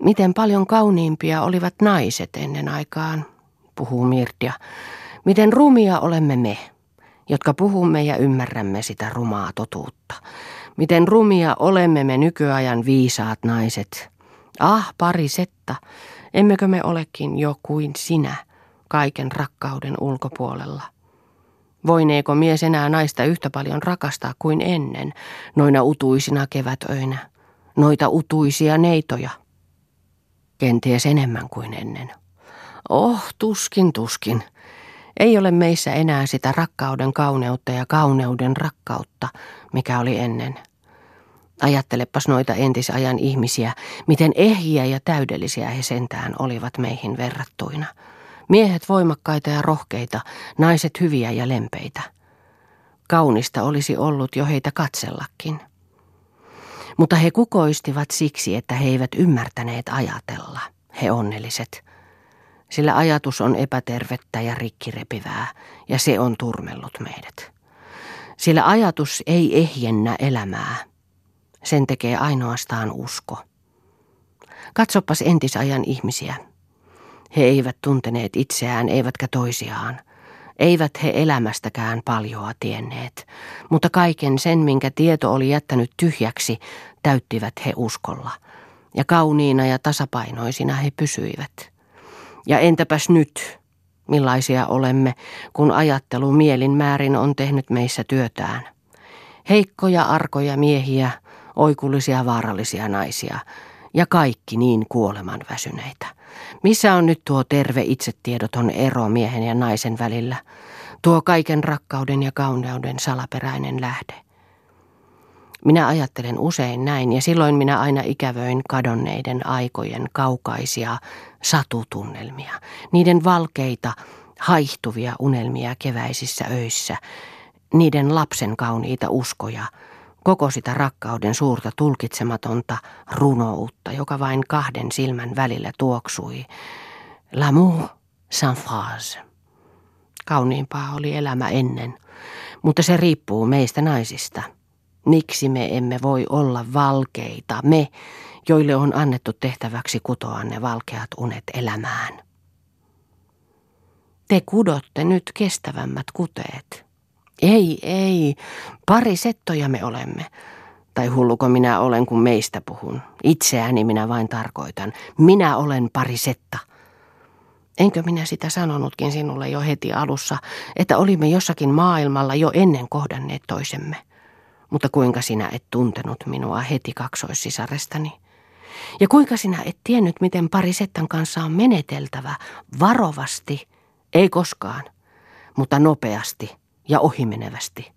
Miten 0.00 0.34
paljon 0.34 0.66
kauniimpia 0.66 1.42
olivat 1.42 1.74
naiset 1.82 2.30
ennen 2.36 2.68
aikaan, 2.68 3.26
puhuu 3.74 4.04
Mirtia. 4.04 4.52
Miten 5.24 5.52
rumia 5.52 6.00
olemme 6.00 6.36
me, 6.36 6.58
jotka 7.32 7.54
puhumme 7.54 8.02
ja 8.02 8.16
ymmärrämme 8.16 8.82
sitä 8.82 9.10
rumaa 9.14 9.50
totuutta. 9.54 10.14
Miten 10.76 11.08
rumia 11.08 11.56
olemme 11.58 12.04
me 12.04 12.18
nykyajan 12.18 12.84
viisaat 12.84 13.38
naiset. 13.44 14.10
Ah, 14.60 14.94
parisetta, 14.98 15.74
emmekö 16.34 16.68
me 16.68 16.84
olekin 16.84 17.38
jo 17.38 17.56
kuin 17.62 17.92
sinä, 17.96 18.36
kaiken 18.88 19.32
rakkauden 19.32 19.94
ulkopuolella? 20.00 20.82
Voineeko 21.86 22.34
mies 22.34 22.62
enää 22.62 22.88
naista 22.88 23.24
yhtä 23.24 23.50
paljon 23.50 23.82
rakastaa 23.82 24.32
kuin 24.38 24.60
ennen, 24.60 25.12
noina 25.56 25.82
utuisina 25.82 26.46
kevätöinä, 26.50 27.18
noita 27.76 28.08
utuisia 28.08 28.78
neitoja? 28.78 29.30
Kenties 30.58 31.06
enemmän 31.06 31.48
kuin 31.48 31.74
ennen. 31.74 32.10
Oh, 32.88 33.22
tuskin, 33.38 33.92
tuskin. 33.92 34.42
Ei 35.20 35.38
ole 35.38 35.50
meissä 35.50 35.92
enää 35.92 36.26
sitä 36.26 36.52
rakkauden 36.56 37.12
kauneutta 37.12 37.72
ja 37.72 37.86
kauneuden 37.88 38.56
rakkautta, 38.56 39.28
mikä 39.72 39.98
oli 39.98 40.18
ennen. 40.18 40.54
Ajattelepas 41.62 42.28
noita 42.28 42.54
entisajan 42.54 43.18
ihmisiä, 43.18 43.72
miten 44.06 44.32
ehjiä 44.34 44.84
ja 44.84 45.00
täydellisiä 45.04 45.70
he 45.70 45.82
sentään 45.82 46.34
olivat 46.38 46.78
meihin 46.78 47.16
verrattuina. 47.16 47.86
Miehet 48.48 48.88
voimakkaita 48.88 49.50
ja 49.50 49.62
rohkeita, 49.62 50.20
naiset 50.58 51.00
hyviä 51.00 51.30
ja 51.30 51.48
lempeitä. 51.48 52.00
Kaunista 53.08 53.62
olisi 53.62 53.96
ollut 53.96 54.36
jo 54.36 54.44
heitä 54.44 54.70
katsellakin. 54.74 55.60
Mutta 56.96 57.16
he 57.16 57.30
kukoistivat 57.30 58.10
siksi, 58.10 58.56
että 58.56 58.74
he 58.74 58.88
eivät 58.88 59.10
ymmärtäneet 59.16 59.88
ajatella, 59.88 60.60
he 61.02 61.10
onnelliset– 61.10 61.82
sillä 62.72 62.96
ajatus 62.96 63.40
on 63.40 63.56
epätervettä 63.56 64.40
ja 64.40 64.54
rikkirepivää, 64.54 65.46
ja 65.88 65.98
se 65.98 66.20
on 66.20 66.34
turmellut 66.38 67.00
meidät. 67.00 67.52
Sillä 68.36 68.68
ajatus 68.68 69.22
ei 69.26 69.58
ehjennä 69.58 70.16
elämää. 70.18 70.76
Sen 71.64 71.86
tekee 71.86 72.16
ainoastaan 72.16 72.92
usko. 72.92 73.38
Katsopas 74.74 75.22
entisajan 75.22 75.84
ihmisiä. 75.84 76.34
He 77.36 77.42
eivät 77.42 77.76
tunteneet 77.80 78.36
itseään 78.36 78.88
eivätkä 78.88 79.28
toisiaan. 79.30 80.00
Eivät 80.58 81.02
he 81.02 81.12
elämästäkään 81.14 82.02
paljoa 82.04 82.52
tienneet, 82.60 83.26
mutta 83.70 83.90
kaiken 83.90 84.38
sen, 84.38 84.58
minkä 84.58 84.90
tieto 84.94 85.32
oli 85.32 85.48
jättänyt 85.48 85.90
tyhjäksi, 85.96 86.58
täyttivät 87.02 87.54
he 87.66 87.72
uskolla. 87.76 88.30
Ja 88.94 89.04
kauniina 89.04 89.66
ja 89.66 89.78
tasapainoisina 89.78 90.74
he 90.74 90.90
pysyivät. 90.96 91.71
Ja 92.46 92.58
entäpäs 92.58 93.08
nyt, 93.08 93.58
millaisia 94.08 94.66
olemme, 94.66 95.14
kun 95.52 95.70
ajattelu 95.70 96.32
mielin 96.32 96.70
määrin 96.70 97.16
on 97.16 97.36
tehnyt 97.36 97.70
meissä 97.70 98.04
työtään. 98.04 98.68
Heikkoja, 99.48 100.02
arkoja 100.02 100.56
miehiä, 100.56 101.10
oikullisia, 101.56 102.26
vaarallisia 102.26 102.88
naisia 102.88 103.38
ja 103.94 104.06
kaikki 104.06 104.56
niin 104.56 104.86
kuoleman 104.88 105.40
väsyneitä. 105.50 106.06
Missä 106.62 106.94
on 106.94 107.06
nyt 107.06 107.22
tuo 107.24 107.44
terve 107.44 107.82
itsetiedoton 107.82 108.70
ero 108.70 109.08
miehen 109.08 109.42
ja 109.42 109.54
naisen 109.54 109.98
välillä? 109.98 110.36
Tuo 111.02 111.22
kaiken 111.22 111.64
rakkauden 111.64 112.22
ja 112.22 112.30
kauneuden 112.34 112.98
salaperäinen 112.98 113.80
lähde. 113.80 114.31
Minä 115.64 115.86
ajattelen 115.86 116.38
usein 116.38 116.84
näin 116.84 117.12
ja 117.12 117.22
silloin 117.22 117.54
minä 117.54 117.80
aina 117.80 118.02
ikävöin 118.04 118.60
kadonneiden 118.68 119.46
aikojen 119.46 120.06
kaukaisia 120.12 120.98
satutunnelmia, 121.42 122.60
niiden 122.92 123.24
valkeita, 123.24 123.92
haihtuvia 124.40 125.14
unelmia 125.18 125.74
keväisissä 125.78 126.44
öissä, 126.50 126.96
niiden 127.74 128.14
lapsen 128.14 128.56
kauniita 128.56 129.06
uskoja, 129.10 129.64
koko 130.24 130.50
sitä 130.50 130.74
rakkauden 130.74 131.34
suurta 131.34 131.70
tulkitsematonta 131.76 132.76
runoutta, 133.12 133.92
joka 133.92 134.18
vain 134.18 134.40
kahden 134.48 134.92
silmän 134.92 135.36
välillä 135.36 135.72
tuoksui. 135.78 136.44
L'amour 137.36 137.88
sans 138.32 138.58
phrase. 138.58 139.18
Kauniimpaa 140.26 140.94
oli 140.94 141.16
elämä 141.16 141.48
ennen, 141.48 141.98
mutta 142.62 142.82
se 142.82 142.96
riippuu 142.96 143.46
meistä 143.46 143.82
naisista. 143.82 144.42
Miksi 145.06 145.48
me 145.48 145.76
emme 145.76 145.98
voi 146.02 146.26
olla 146.28 146.64
valkeita, 146.72 147.60
me, 147.64 147.88
joille 148.48 148.76
on 148.76 148.96
annettu 148.96 149.32
tehtäväksi 149.32 150.00
kutoa 150.02 150.44
ne 150.44 150.62
valkeat 150.62 151.08
unet 151.16 151.44
elämään? 151.54 152.22
Te 154.28 154.42
kudotte 154.46 155.04
nyt 155.04 155.22
kestävämmät 155.34 156.06
kuteet. 156.12 156.84
Ei, 157.42 157.78
ei, 157.82 158.34
pari 158.86 159.16
settoja 159.16 159.68
me 159.68 159.84
olemme. 159.84 160.26
Tai 160.94 161.06
hulluko 161.06 161.48
minä 161.48 161.80
olen, 161.80 162.06
kun 162.06 162.22
meistä 162.22 162.62
puhun. 162.66 163.00
Itseäni 163.24 163.84
minä 163.84 164.08
vain 164.08 164.28
tarkoitan. 164.28 164.92
Minä 165.18 165.56
olen 165.56 165.90
pari 165.92 166.16
setta. 166.16 166.58
Enkö 167.78 168.02
minä 168.02 168.24
sitä 168.24 168.48
sanonutkin 168.48 169.12
sinulle 169.12 169.48
jo 169.48 169.60
heti 169.60 169.92
alussa, 169.92 170.36
että 170.76 170.98
olimme 170.98 171.28
jossakin 171.28 171.70
maailmalla 171.70 172.34
jo 172.34 172.50
ennen 172.54 172.88
kohdanneet 172.88 173.42
toisemme? 173.46 173.96
Mutta 174.72 174.88
kuinka 174.92 175.22
sinä 175.22 175.48
et 175.52 175.64
tuntenut 175.70 176.16
minua 176.26 176.60
heti 176.60 176.92
kaksoissisarestani? 176.92 178.12
Ja 179.00 179.08
kuinka 179.08 179.36
sinä 179.36 179.62
et 179.64 179.76
tiennyt, 179.84 180.16
miten 180.20 180.48
parisettan 180.48 181.08
kanssa 181.08 181.44
on 181.44 181.52
meneteltävä 181.52 182.34
varovasti, 182.80 183.68
ei 184.14 184.28
koskaan, 184.28 184.82
mutta 185.56 185.78
nopeasti 185.78 186.56
ja 186.88 187.00
ohimenevästi. 187.00 187.92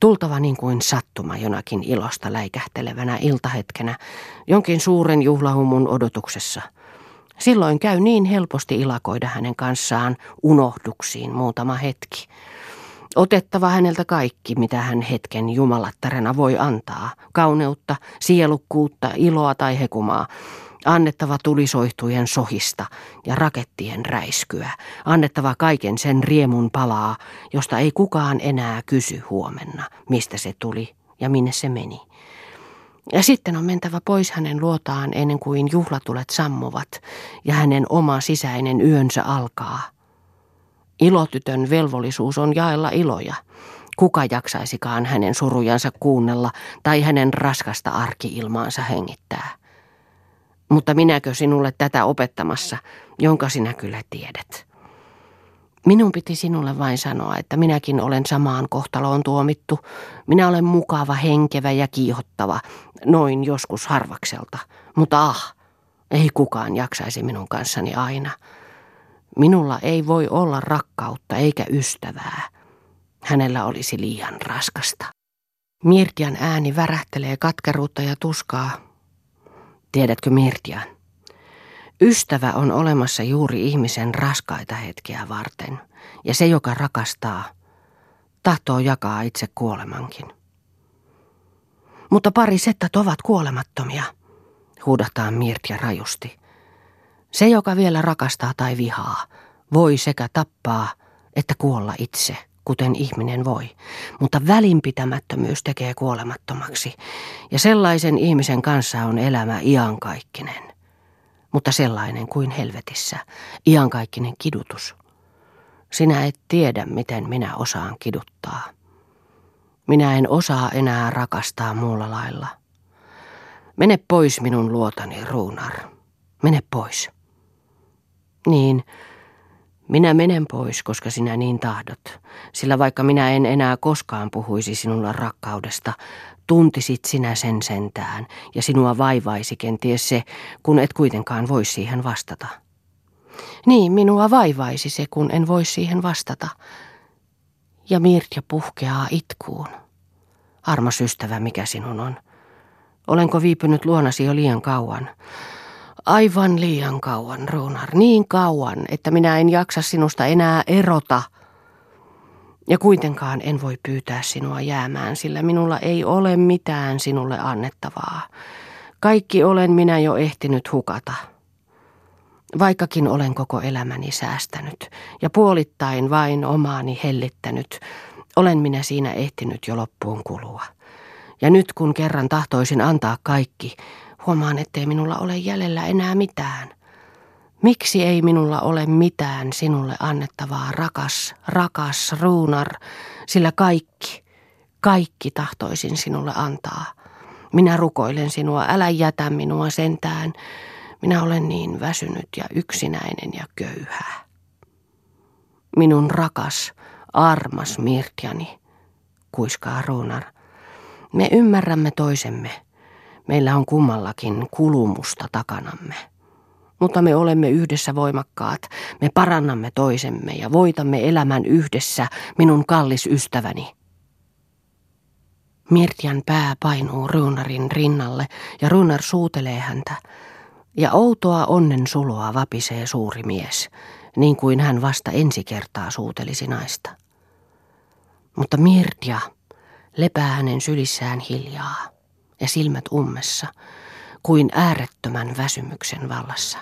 Tultava 0.00 0.40
niin 0.40 0.56
kuin 0.56 0.82
sattuma 0.82 1.36
jonakin 1.36 1.82
ilosta 1.82 2.32
läikähtelevänä 2.32 3.18
iltahetkenä, 3.20 3.98
jonkin 4.46 4.80
suuren 4.80 5.22
juhlahumun 5.22 5.88
odotuksessa. 5.88 6.62
Silloin 7.38 7.78
käy 7.78 8.00
niin 8.00 8.24
helposti 8.24 8.80
ilakoida 8.80 9.28
hänen 9.28 9.56
kanssaan 9.56 10.16
unohduksiin 10.42 11.34
muutama 11.34 11.74
hetki. 11.74 12.28
Otettava 13.16 13.68
häneltä 13.68 14.04
kaikki, 14.04 14.54
mitä 14.54 14.76
hän 14.82 15.02
hetken 15.02 15.50
jumalattarena 15.50 16.36
voi 16.36 16.58
antaa. 16.58 17.10
Kauneutta, 17.32 17.96
sielukkuutta, 18.20 19.10
iloa 19.16 19.54
tai 19.54 19.80
hekumaa. 19.80 20.26
Annettava 20.84 21.38
tulisoihtujen 21.44 22.26
sohista 22.26 22.86
ja 23.26 23.34
rakettien 23.34 24.06
räiskyä. 24.06 24.70
Annettava 25.04 25.54
kaiken 25.58 25.98
sen 25.98 26.24
riemun 26.24 26.70
palaa, 26.70 27.16
josta 27.52 27.78
ei 27.78 27.90
kukaan 27.94 28.40
enää 28.42 28.82
kysy 28.86 29.18
huomenna, 29.30 29.84
mistä 30.08 30.38
se 30.38 30.54
tuli 30.58 30.94
ja 31.20 31.28
minne 31.28 31.52
se 31.52 31.68
meni. 31.68 32.00
Ja 33.12 33.22
sitten 33.22 33.56
on 33.56 33.64
mentävä 33.64 33.98
pois 34.04 34.30
hänen 34.30 34.60
luotaan 34.60 35.10
ennen 35.12 35.38
kuin 35.38 35.68
juhlatulet 35.72 36.30
sammuvat 36.30 36.88
ja 37.44 37.54
hänen 37.54 37.86
oma 37.88 38.20
sisäinen 38.20 38.80
yönsä 38.80 39.22
alkaa. 39.22 39.97
Ilotytön 41.00 41.70
velvollisuus 41.70 42.38
on 42.38 42.54
jaella 42.54 42.90
iloja. 42.90 43.34
Kuka 43.96 44.22
jaksaisikaan 44.30 45.06
hänen 45.06 45.34
surujansa 45.34 45.90
kuunnella 46.00 46.50
tai 46.82 47.02
hänen 47.02 47.34
raskasta 47.34 47.90
arkiilmaansa 47.90 48.82
hengittää. 48.82 49.48
Mutta 50.68 50.94
minäkö 50.94 51.34
sinulle 51.34 51.74
tätä 51.78 52.04
opettamassa, 52.04 52.76
jonka 53.18 53.48
sinä 53.48 53.74
kyllä 53.74 54.02
tiedät? 54.10 54.68
Minun 55.86 56.12
piti 56.12 56.36
sinulle 56.36 56.78
vain 56.78 56.98
sanoa, 56.98 57.36
että 57.36 57.56
minäkin 57.56 58.00
olen 58.00 58.26
samaan 58.26 58.66
kohtaloon 58.70 59.22
tuomittu. 59.22 59.78
Minä 60.26 60.48
olen 60.48 60.64
mukava, 60.64 61.14
henkevä 61.14 61.70
ja 61.70 61.88
kiihottava, 61.88 62.60
noin 63.04 63.44
joskus 63.44 63.86
harvakselta. 63.86 64.58
Mutta 64.96 65.24
ah, 65.24 65.54
ei 66.10 66.28
kukaan 66.34 66.76
jaksaisi 66.76 67.22
minun 67.22 67.48
kanssani 67.48 67.94
aina. 67.94 68.30
Minulla 69.36 69.78
ei 69.82 70.06
voi 70.06 70.28
olla 70.28 70.60
rakkautta 70.60 71.36
eikä 71.36 71.66
ystävää. 71.70 72.48
Hänellä 73.22 73.64
olisi 73.64 74.00
liian 74.00 74.42
raskasta. 74.42 75.06
Mirtian 75.84 76.36
ääni 76.40 76.76
värähtelee 76.76 77.36
katkeruutta 77.36 78.02
ja 78.02 78.14
tuskaa. 78.20 78.70
Tiedätkö 79.92 80.30
Mirtian? 80.30 80.98
Ystävä 82.00 82.52
on 82.52 82.72
olemassa 82.72 83.22
juuri 83.22 83.66
ihmisen 83.66 84.14
raskaita 84.14 84.74
hetkiä 84.74 85.28
varten, 85.28 85.80
ja 86.24 86.34
se, 86.34 86.46
joka 86.46 86.74
rakastaa, 86.74 87.44
tahtoo 88.42 88.78
jakaa 88.78 89.22
itse 89.22 89.46
kuolemankin. 89.54 90.26
Mutta 92.10 92.32
pari 92.32 92.58
settat 92.58 92.96
ovat 92.96 93.22
kuolemattomia, 93.22 94.02
huudahtaa 94.86 95.30
Mirtia 95.30 95.76
rajusti. 95.76 96.37
Se, 97.30 97.48
joka 97.48 97.76
vielä 97.76 98.02
rakastaa 98.02 98.52
tai 98.56 98.76
vihaa, 98.76 99.24
voi 99.72 99.96
sekä 99.96 100.28
tappaa 100.32 100.88
että 101.36 101.54
kuolla 101.58 101.94
itse, 101.98 102.36
kuten 102.64 102.96
ihminen 102.96 103.44
voi. 103.44 103.70
Mutta 104.20 104.40
välinpitämättömyys 104.46 105.62
tekee 105.62 105.94
kuolemattomaksi, 105.94 106.94
ja 107.50 107.58
sellaisen 107.58 108.18
ihmisen 108.18 108.62
kanssa 108.62 108.98
on 108.98 109.18
elämä 109.18 109.60
iankaikkinen 109.62 110.68
mutta 111.52 111.72
sellainen 111.72 112.28
kuin 112.28 112.50
helvetissä, 112.50 113.18
iankaikkinen 113.66 114.34
kidutus. 114.38 114.96
Sinä 115.92 116.24
et 116.24 116.40
tiedä, 116.48 116.86
miten 116.86 117.28
minä 117.28 117.56
osaan 117.56 117.96
kiduttaa. 118.00 118.62
Minä 119.86 120.18
en 120.18 120.28
osaa 120.28 120.70
enää 120.70 121.10
rakastaa 121.10 121.74
muulla 121.74 122.10
lailla. 122.10 122.46
Mene 123.76 123.98
pois 124.08 124.40
minun 124.40 124.72
luotani, 124.72 125.24
Ruunar. 125.24 125.72
Mene 126.42 126.60
pois. 126.70 127.10
Niin, 128.46 128.84
minä 129.88 130.14
menen 130.14 130.46
pois, 130.50 130.82
koska 130.82 131.10
sinä 131.10 131.36
niin 131.36 131.58
tahdot, 131.58 132.20
sillä 132.52 132.78
vaikka 132.78 133.02
minä 133.02 133.30
en 133.30 133.46
enää 133.46 133.76
koskaan 133.76 134.30
puhuisi 134.30 134.74
sinulle 134.74 135.12
rakkaudesta, 135.12 135.92
tuntisit 136.46 137.04
sinä 137.04 137.34
sen 137.34 137.62
sentään, 137.62 138.26
ja 138.54 138.62
sinua 138.62 138.98
vaivaisi 138.98 139.56
kenties 139.56 140.08
se, 140.08 140.22
kun 140.62 140.78
et 140.78 140.92
kuitenkaan 140.92 141.48
voi 141.48 141.64
siihen 141.64 142.04
vastata. 142.04 142.46
Niin, 143.66 143.92
minua 143.92 144.30
vaivaisi 144.30 144.90
se, 144.90 145.06
kun 145.10 145.30
en 145.30 145.46
voi 145.46 145.64
siihen 145.64 146.02
vastata. 146.02 146.48
Ja 147.90 148.00
Mirtja 148.00 148.42
puhkeaa 148.48 149.06
itkuun. 149.10 149.66
Armas 150.62 151.00
ystävä, 151.00 151.40
mikä 151.40 151.66
sinun 151.66 152.00
on? 152.00 152.16
Olenko 153.06 153.42
viipynyt 153.42 153.84
luonasi 153.84 154.24
jo 154.24 154.34
liian 154.34 154.62
kauan? 154.62 155.10
Aivan 156.08 156.60
liian 156.60 157.00
kauan, 157.00 157.48
Runar, 157.48 157.88
niin 157.94 158.28
kauan, 158.28 158.76
että 158.88 159.10
minä 159.10 159.38
en 159.38 159.48
jaksa 159.48 159.82
sinusta 159.82 160.26
enää 160.26 160.62
erota. 160.66 161.22
Ja 162.68 162.78
kuitenkaan 162.78 163.40
en 163.42 163.62
voi 163.62 163.78
pyytää 163.82 164.22
sinua 164.22 164.60
jäämään, 164.60 165.16
sillä 165.16 165.42
minulla 165.42 165.78
ei 165.78 166.04
ole 166.04 166.36
mitään 166.36 167.00
sinulle 167.00 167.38
annettavaa. 167.38 168.22
Kaikki 169.00 169.44
olen 169.44 169.70
minä 169.70 169.98
jo 169.98 170.16
ehtinyt 170.16 170.72
hukata. 170.72 171.12
Vaikkakin 172.58 173.08
olen 173.08 173.34
koko 173.34 173.60
elämäni 173.60 174.10
säästänyt 174.10 174.90
ja 175.22 175.30
puolittain 175.30 176.10
vain 176.10 176.44
omaani 176.44 177.00
hellittänyt, 177.04 177.80
olen 178.36 178.58
minä 178.58 178.82
siinä 178.82 179.12
ehtinyt 179.12 179.58
jo 179.68 179.76
loppuun 179.76 180.22
kulua. 180.24 180.62
Ja 181.40 181.50
nyt 181.50 181.72
kun 181.72 181.94
kerran 181.94 182.28
tahtoisin 182.28 182.80
antaa 182.80 183.16
kaikki, 183.22 183.76
Huomaan, 184.28 184.58
ettei 184.58 184.86
minulla 184.86 185.16
ole 185.18 185.36
jäljellä 185.36 185.86
enää 185.86 186.14
mitään. 186.14 186.68
Miksi 187.62 188.02
ei 188.02 188.22
minulla 188.22 188.60
ole 188.60 188.86
mitään 188.86 189.52
sinulle 189.52 189.96
annettavaa, 190.00 190.72
rakas, 190.72 191.34
rakas 191.46 192.14
ruunar, 192.20 192.68
sillä 193.26 193.52
kaikki, 193.52 194.24
kaikki 194.80 195.30
tahtoisin 195.30 195.96
sinulle 195.96 196.32
antaa. 196.34 196.84
Minä 197.52 197.76
rukoilen 197.76 198.30
sinua, 198.30 198.64
älä 198.68 198.88
jätä 198.88 199.30
minua 199.30 199.70
sentään. 199.70 200.32
Minä 201.02 201.22
olen 201.22 201.48
niin 201.48 201.80
väsynyt 201.80 202.28
ja 202.36 202.44
yksinäinen 202.54 203.30
ja 203.32 203.44
köyhä. 203.56 204.04
Minun 205.76 206.10
rakas, 206.10 206.72
armas 207.12 207.78
Mirtjani, 207.78 208.58
kuiskaa 209.32 209.82
ruunar. 209.82 210.22
Me 211.12 211.28
ymmärrämme 211.32 211.90
toisemme. 211.90 212.67
Meillä 213.28 213.56
on 213.56 213.66
kummallakin 213.66 214.46
kulumusta 214.50 215.26
takanamme. 215.32 215.94
Mutta 216.80 217.02
me 217.02 217.16
olemme 217.16 217.50
yhdessä 217.50 217.94
voimakkaat, 217.94 218.62
me 219.00 219.08
parannamme 219.14 219.70
toisemme 219.74 220.32
ja 220.32 220.52
voitamme 220.52 221.08
elämän 221.08 221.44
yhdessä, 221.44 222.06
minun 222.38 222.66
kallis 222.66 223.06
ystäväni. 223.06 223.72
Mirtian 225.70 226.22
pää 226.26 226.54
painuu 226.62 227.08
Ruunarin 227.08 227.70
rinnalle 227.70 228.26
ja 228.62 228.68
Ruunar 228.68 229.02
suutelee 229.02 229.58
häntä. 229.58 229.94
Ja 230.76 230.92
outoa 230.92 231.46
onnen 231.46 231.86
suloa 231.86 232.34
vapisee 232.34 232.86
suuri 232.86 233.22
mies, 233.22 233.70
niin 234.16 234.36
kuin 234.36 234.60
hän 234.60 234.82
vasta 234.82 235.10
ensi 235.10 235.44
kertaa 235.44 235.90
suutelisi 235.90 236.46
naista. 236.46 236.90
Mutta 238.36 238.56
Mirtia 238.56 239.20
lepää 239.96 240.28
hänen 240.28 240.60
sylissään 240.60 241.20
hiljaa 241.20 241.97
ja 242.40 242.48
silmät 242.48 242.84
ummessa, 242.92 243.46
kuin 244.22 244.48
äärettömän 244.52 245.36
väsymyksen 245.36 246.08
vallassa. 246.08 246.58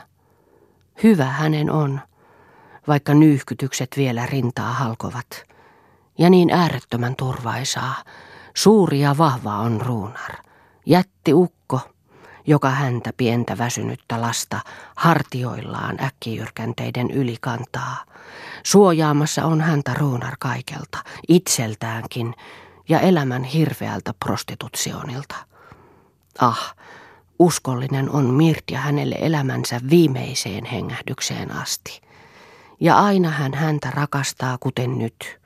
Hyvä 1.02 1.24
hänen 1.24 1.70
on, 1.70 2.00
vaikka 2.88 3.14
nyyhkytykset 3.14 3.90
vielä 3.96 4.26
rintaa 4.26 4.72
halkovat. 4.72 5.44
Ja 6.18 6.30
niin 6.30 6.50
äärettömän 6.50 7.16
turvaisaa, 7.16 7.94
suuri 8.56 9.00
ja 9.00 9.18
vahva 9.18 9.58
on 9.58 9.80
ruunar. 9.80 10.32
Jätti 10.86 11.34
ukko, 11.34 11.80
joka 12.46 12.70
häntä 12.70 13.12
pientä 13.16 13.58
väsynyttä 13.58 14.20
lasta 14.20 14.60
hartioillaan 14.96 16.04
äkkijyrkänteiden 16.04 17.10
yli 17.10 17.36
kantaa. 17.40 18.04
Suojaamassa 18.62 19.44
on 19.44 19.60
häntä 19.60 19.94
ruunar 19.94 20.36
kaikelta, 20.38 20.98
itseltäänkin 21.28 22.34
ja 22.88 23.00
elämän 23.00 23.44
hirveältä 23.44 24.14
prostitutionilta. 24.24 25.36
Ah, 26.38 26.77
uskollinen 27.38 28.11
on 28.11 28.25
Mirtja 28.25 28.81
hänelle 28.81 29.16
elämänsä 29.20 29.81
viimeiseen 29.90 30.64
hengähdykseen 30.64 31.53
asti. 31.53 32.01
Ja 32.81 32.99
aina 32.99 33.31
hän 33.31 33.55
häntä 33.55 33.90
rakastaa 33.90 34.59
kuten 34.61 34.99
nyt. 34.99 35.40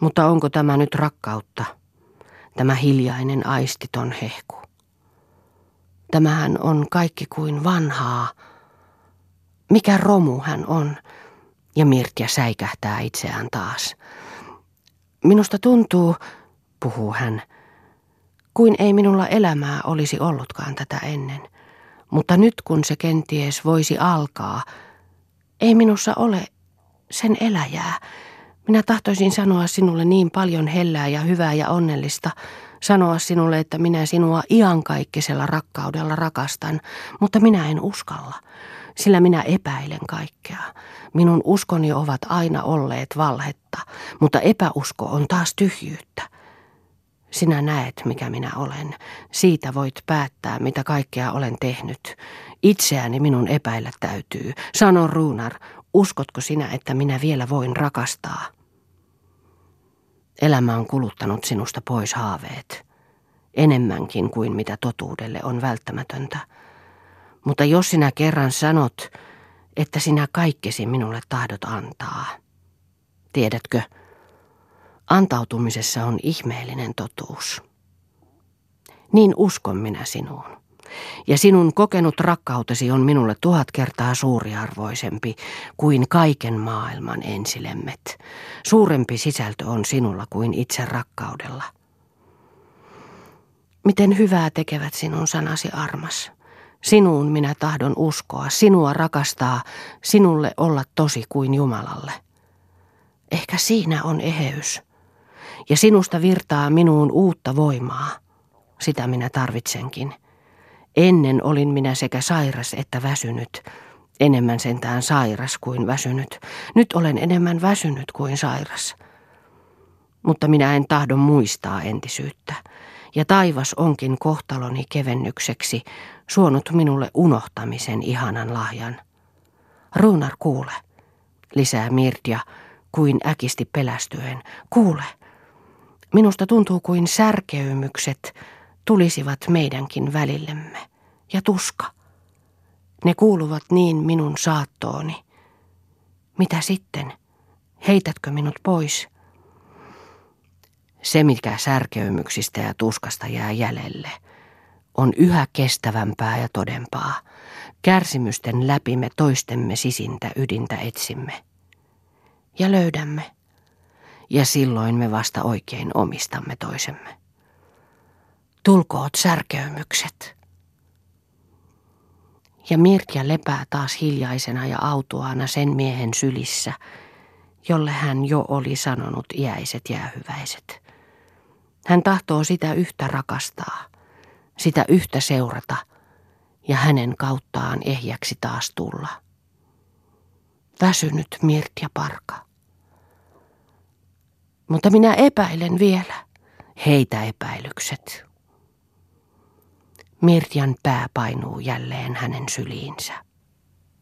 Mutta 0.00 0.26
onko 0.26 0.48
tämä 0.48 0.76
nyt 0.76 0.94
rakkautta, 0.94 1.64
tämä 2.56 2.74
hiljainen 2.74 3.46
aistiton 3.46 4.12
hehku? 4.22 4.56
Tämähän 6.10 6.58
on 6.60 6.86
kaikki 6.90 7.26
kuin 7.34 7.64
vanhaa. 7.64 8.28
Mikä 9.70 9.96
romu 9.96 10.40
hän 10.40 10.66
on? 10.66 10.96
Ja 11.76 11.86
Mirtja 11.86 12.28
säikähtää 12.28 13.00
itseään 13.00 13.48
taas. 13.50 13.96
Minusta 15.24 15.58
tuntuu, 15.58 16.16
puhuu 16.80 17.12
hän, 17.12 17.42
kuin 18.54 18.74
ei 18.78 18.92
minulla 18.92 19.26
elämää 19.26 19.80
olisi 19.84 20.20
ollutkaan 20.20 20.74
tätä 20.74 20.98
ennen. 20.98 21.40
Mutta 22.10 22.36
nyt 22.36 22.54
kun 22.64 22.84
se 22.84 22.96
kenties 22.96 23.64
voisi 23.64 23.98
alkaa, 23.98 24.62
ei 25.60 25.74
minussa 25.74 26.12
ole 26.16 26.44
sen 27.10 27.36
eläjää. 27.40 27.98
Minä 28.68 28.82
tahtoisin 28.82 29.32
sanoa 29.32 29.66
sinulle 29.66 30.04
niin 30.04 30.30
paljon 30.30 30.66
hellää 30.66 31.08
ja 31.08 31.20
hyvää 31.20 31.52
ja 31.52 31.68
onnellista, 31.68 32.30
sanoa 32.82 33.18
sinulle, 33.18 33.58
että 33.58 33.78
minä 33.78 34.06
sinua 34.06 34.42
iankaikkisella 34.50 35.46
rakkaudella 35.46 36.16
rakastan, 36.16 36.80
mutta 37.20 37.40
minä 37.40 37.68
en 37.68 37.80
uskalla, 37.80 38.34
sillä 38.96 39.20
minä 39.20 39.42
epäilen 39.42 40.06
kaikkea. 40.08 40.62
Minun 41.14 41.40
uskoni 41.44 41.92
ovat 41.92 42.20
aina 42.28 42.62
olleet 42.62 43.08
valhetta, 43.16 43.78
mutta 44.20 44.40
epäusko 44.40 45.04
on 45.04 45.28
taas 45.28 45.54
tyhjyyttä. 45.54 46.22
Sinä 47.32 47.62
näet, 47.62 48.02
mikä 48.04 48.30
minä 48.30 48.50
olen. 48.56 48.94
Siitä 49.32 49.74
voit 49.74 49.94
päättää, 50.06 50.58
mitä 50.58 50.84
kaikkea 50.84 51.32
olen 51.32 51.56
tehnyt. 51.60 52.16
Itseäni 52.62 53.20
minun 53.20 53.48
epäillä 53.48 53.90
täytyy. 54.00 54.52
Sano, 54.74 55.06
Ruunar, 55.06 55.52
uskotko 55.94 56.40
sinä, 56.40 56.68
että 56.68 56.94
minä 56.94 57.20
vielä 57.20 57.48
voin 57.48 57.76
rakastaa? 57.76 58.46
Elämä 60.42 60.76
on 60.76 60.86
kuluttanut 60.86 61.44
sinusta 61.44 61.82
pois 61.88 62.14
haaveet. 62.14 62.86
Enemmänkin 63.54 64.30
kuin 64.30 64.56
mitä 64.56 64.76
totuudelle 64.80 65.40
on 65.42 65.60
välttämätöntä. 65.60 66.38
Mutta 67.44 67.64
jos 67.64 67.90
sinä 67.90 68.10
kerran 68.14 68.52
sanot, 68.52 69.10
että 69.76 70.00
sinä 70.00 70.26
kaikkesi 70.32 70.86
minulle 70.86 71.20
tahdot 71.28 71.64
antaa. 71.64 72.26
Tiedätkö, 73.32 73.82
antautumisessa 75.12 76.04
on 76.04 76.18
ihmeellinen 76.22 76.94
totuus. 76.94 77.62
Niin 79.12 79.34
uskon 79.36 79.76
minä 79.76 80.04
sinuun. 80.04 80.62
Ja 81.26 81.38
sinun 81.38 81.74
kokenut 81.74 82.20
rakkautesi 82.20 82.90
on 82.90 83.00
minulle 83.00 83.36
tuhat 83.40 83.72
kertaa 83.72 84.14
suuriarvoisempi 84.14 85.36
kuin 85.76 86.08
kaiken 86.08 86.60
maailman 86.60 87.22
ensilemmet. 87.22 88.18
Suurempi 88.66 89.18
sisältö 89.18 89.66
on 89.66 89.84
sinulla 89.84 90.26
kuin 90.30 90.54
itse 90.54 90.84
rakkaudella. 90.84 91.64
Miten 93.84 94.18
hyvää 94.18 94.50
tekevät 94.50 94.94
sinun 94.94 95.28
sanasi 95.28 95.68
armas. 95.72 96.32
Sinuun 96.82 97.26
minä 97.26 97.54
tahdon 97.58 97.92
uskoa, 97.96 98.48
sinua 98.48 98.92
rakastaa, 98.92 99.62
sinulle 100.04 100.54
olla 100.56 100.84
tosi 100.94 101.24
kuin 101.28 101.54
Jumalalle. 101.54 102.12
Ehkä 103.30 103.58
siinä 103.58 104.02
on 104.02 104.20
eheys. 104.20 104.82
Ja 105.72 105.76
sinusta 105.76 106.22
virtaa 106.22 106.70
minuun 106.70 107.12
uutta 107.12 107.56
voimaa. 107.56 108.08
Sitä 108.80 109.06
minä 109.06 109.30
tarvitsenkin. 109.30 110.14
Ennen 110.96 111.44
olin 111.44 111.68
minä 111.68 111.94
sekä 111.94 112.20
sairas 112.20 112.74
että 112.74 113.02
väsynyt. 113.02 113.62
Enemmän 114.20 114.60
sentään 114.60 115.02
sairas 115.02 115.58
kuin 115.60 115.86
väsynyt. 115.86 116.40
Nyt 116.74 116.92
olen 116.92 117.18
enemmän 117.18 117.60
väsynyt 117.60 118.12
kuin 118.12 118.36
sairas. 118.36 118.96
Mutta 120.22 120.48
minä 120.48 120.76
en 120.76 120.84
tahdo 120.88 121.16
muistaa 121.16 121.82
entisyyttä. 121.82 122.54
Ja 123.14 123.24
taivas 123.24 123.74
onkin 123.74 124.16
kohtaloni 124.18 124.84
kevennykseksi 124.88 125.82
suonut 126.30 126.70
minulle 126.72 127.10
unohtamisen 127.14 128.02
ihanan 128.02 128.54
lahjan. 128.54 129.00
Ruunar 129.96 130.32
kuule, 130.38 130.72
lisää 131.54 131.90
Mirtia 131.90 132.40
kuin 132.92 133.20
äkisti 133.26 133.64
pelästyen. 133.72 134.42
Kuule, 134.70 135.04
minusta 136.12 136.46
tuntuu 136.46 136.80
kuin 136.80 137.06
särkeymykset 137.06 138.34
tulisivat 138.84 139.38
meidänkin 139.48 140.12
välillemme. 140.12 140.78
Ja 141.32 141.42
tuska. 141.42 141.86
Ne 143.04 143.14
kuuluvat 143.14 143.62
niin 143.70 143.96
minun 143.96 144.38
saattooni. 144.38 145.24
Mitä 146.38 146.60
sitten? 146.60 147.12
Heitätkö 147.88 148.30
minut 148.30 148.54
pois? 148.62 149.08
Se, 151.02 151.24
mikä 151.24 151.56
särkeymyksistä 151.56 152.60
ja 152.60 152.74
tuskasta 152.78 153.26
jää 153.26 153.52
jäljelle, 153.52 154.10
on 154.94 155.12
yhä 155.16 155.46
kestävämpää 155.52 156.38
ja 156.38 156.48
todempaa. 156.52 157.14
Kärsimysten 157.82 158.66
läpi 158.66 158.96
me 158.96 159.08
toistemme 159.16 159.76
sisintä 159.76 160.30
ydintä 160.36 160.76
etsimme. 160.76 161.44
Ja 162.58 162.72
löydämme. 162.72 163.30
Ja 164.32 164.44
silloin 164.44 164.94
me 164.94 165.10
vasta 165.10 165.42
oikein 165.42 165.90
omistamme 165.94 166.56
toisemme. 166.56 167.18
Tulkoot 168.62 169.14
särkeymykset. 169.16 170.36
Ja 172.70 172.78
Mirkja 172.78 173.28
lepää 173.28 173.64
taas 173.70 174.00
hiljaisena 174.00 174.66
ja 174.66 174.78
autuaana 174.80 175.46
sen 175.46 175.76
miehen 175.76 176.14
sylissä, 176.14 176.72
jolle 177.68 177.90
hän 177.90 178.24
jo 178.24 178.44
oli 178.48 178.76
sanonut 178.76 179.26
iäiset 179.34 179.82
jäähyväiset. 179.90 180.82
Hän 181.86 182.02
tahtoo 182.02 182.44
sitä 182.44 182.72
yhtä 182.74 183.08
rakastaa, 183.08 183.84
sitä 184.58 184.84
yhtä 184.88 185.20
seurata 185.20 185.76
ja 186.68 186.76
hänen 186.76 187.16
kauttaan 187.16 187.78
ehjäksi 187.84 188.38
taas 188.40 188.72
tulla. 188.74 189.08
Väsynyt 190.80 191.38
Mirtja 191.42 191.88
Parka. 191.94 192.51
Mutta 194.72 194.90
minä 194.90 195.14
epäilen 195.14 195.78
vielä. 195.78 196.14
Heitä 196.86 197.24
epäilykset. 197.24 198.24
Mirtian 200.20 200.74
pää 200.82 201.06
painuu 201.14 201.60
jälleen 201.60 202.14
hänen 202.14 202.48
syliinsä. 202.50 203.12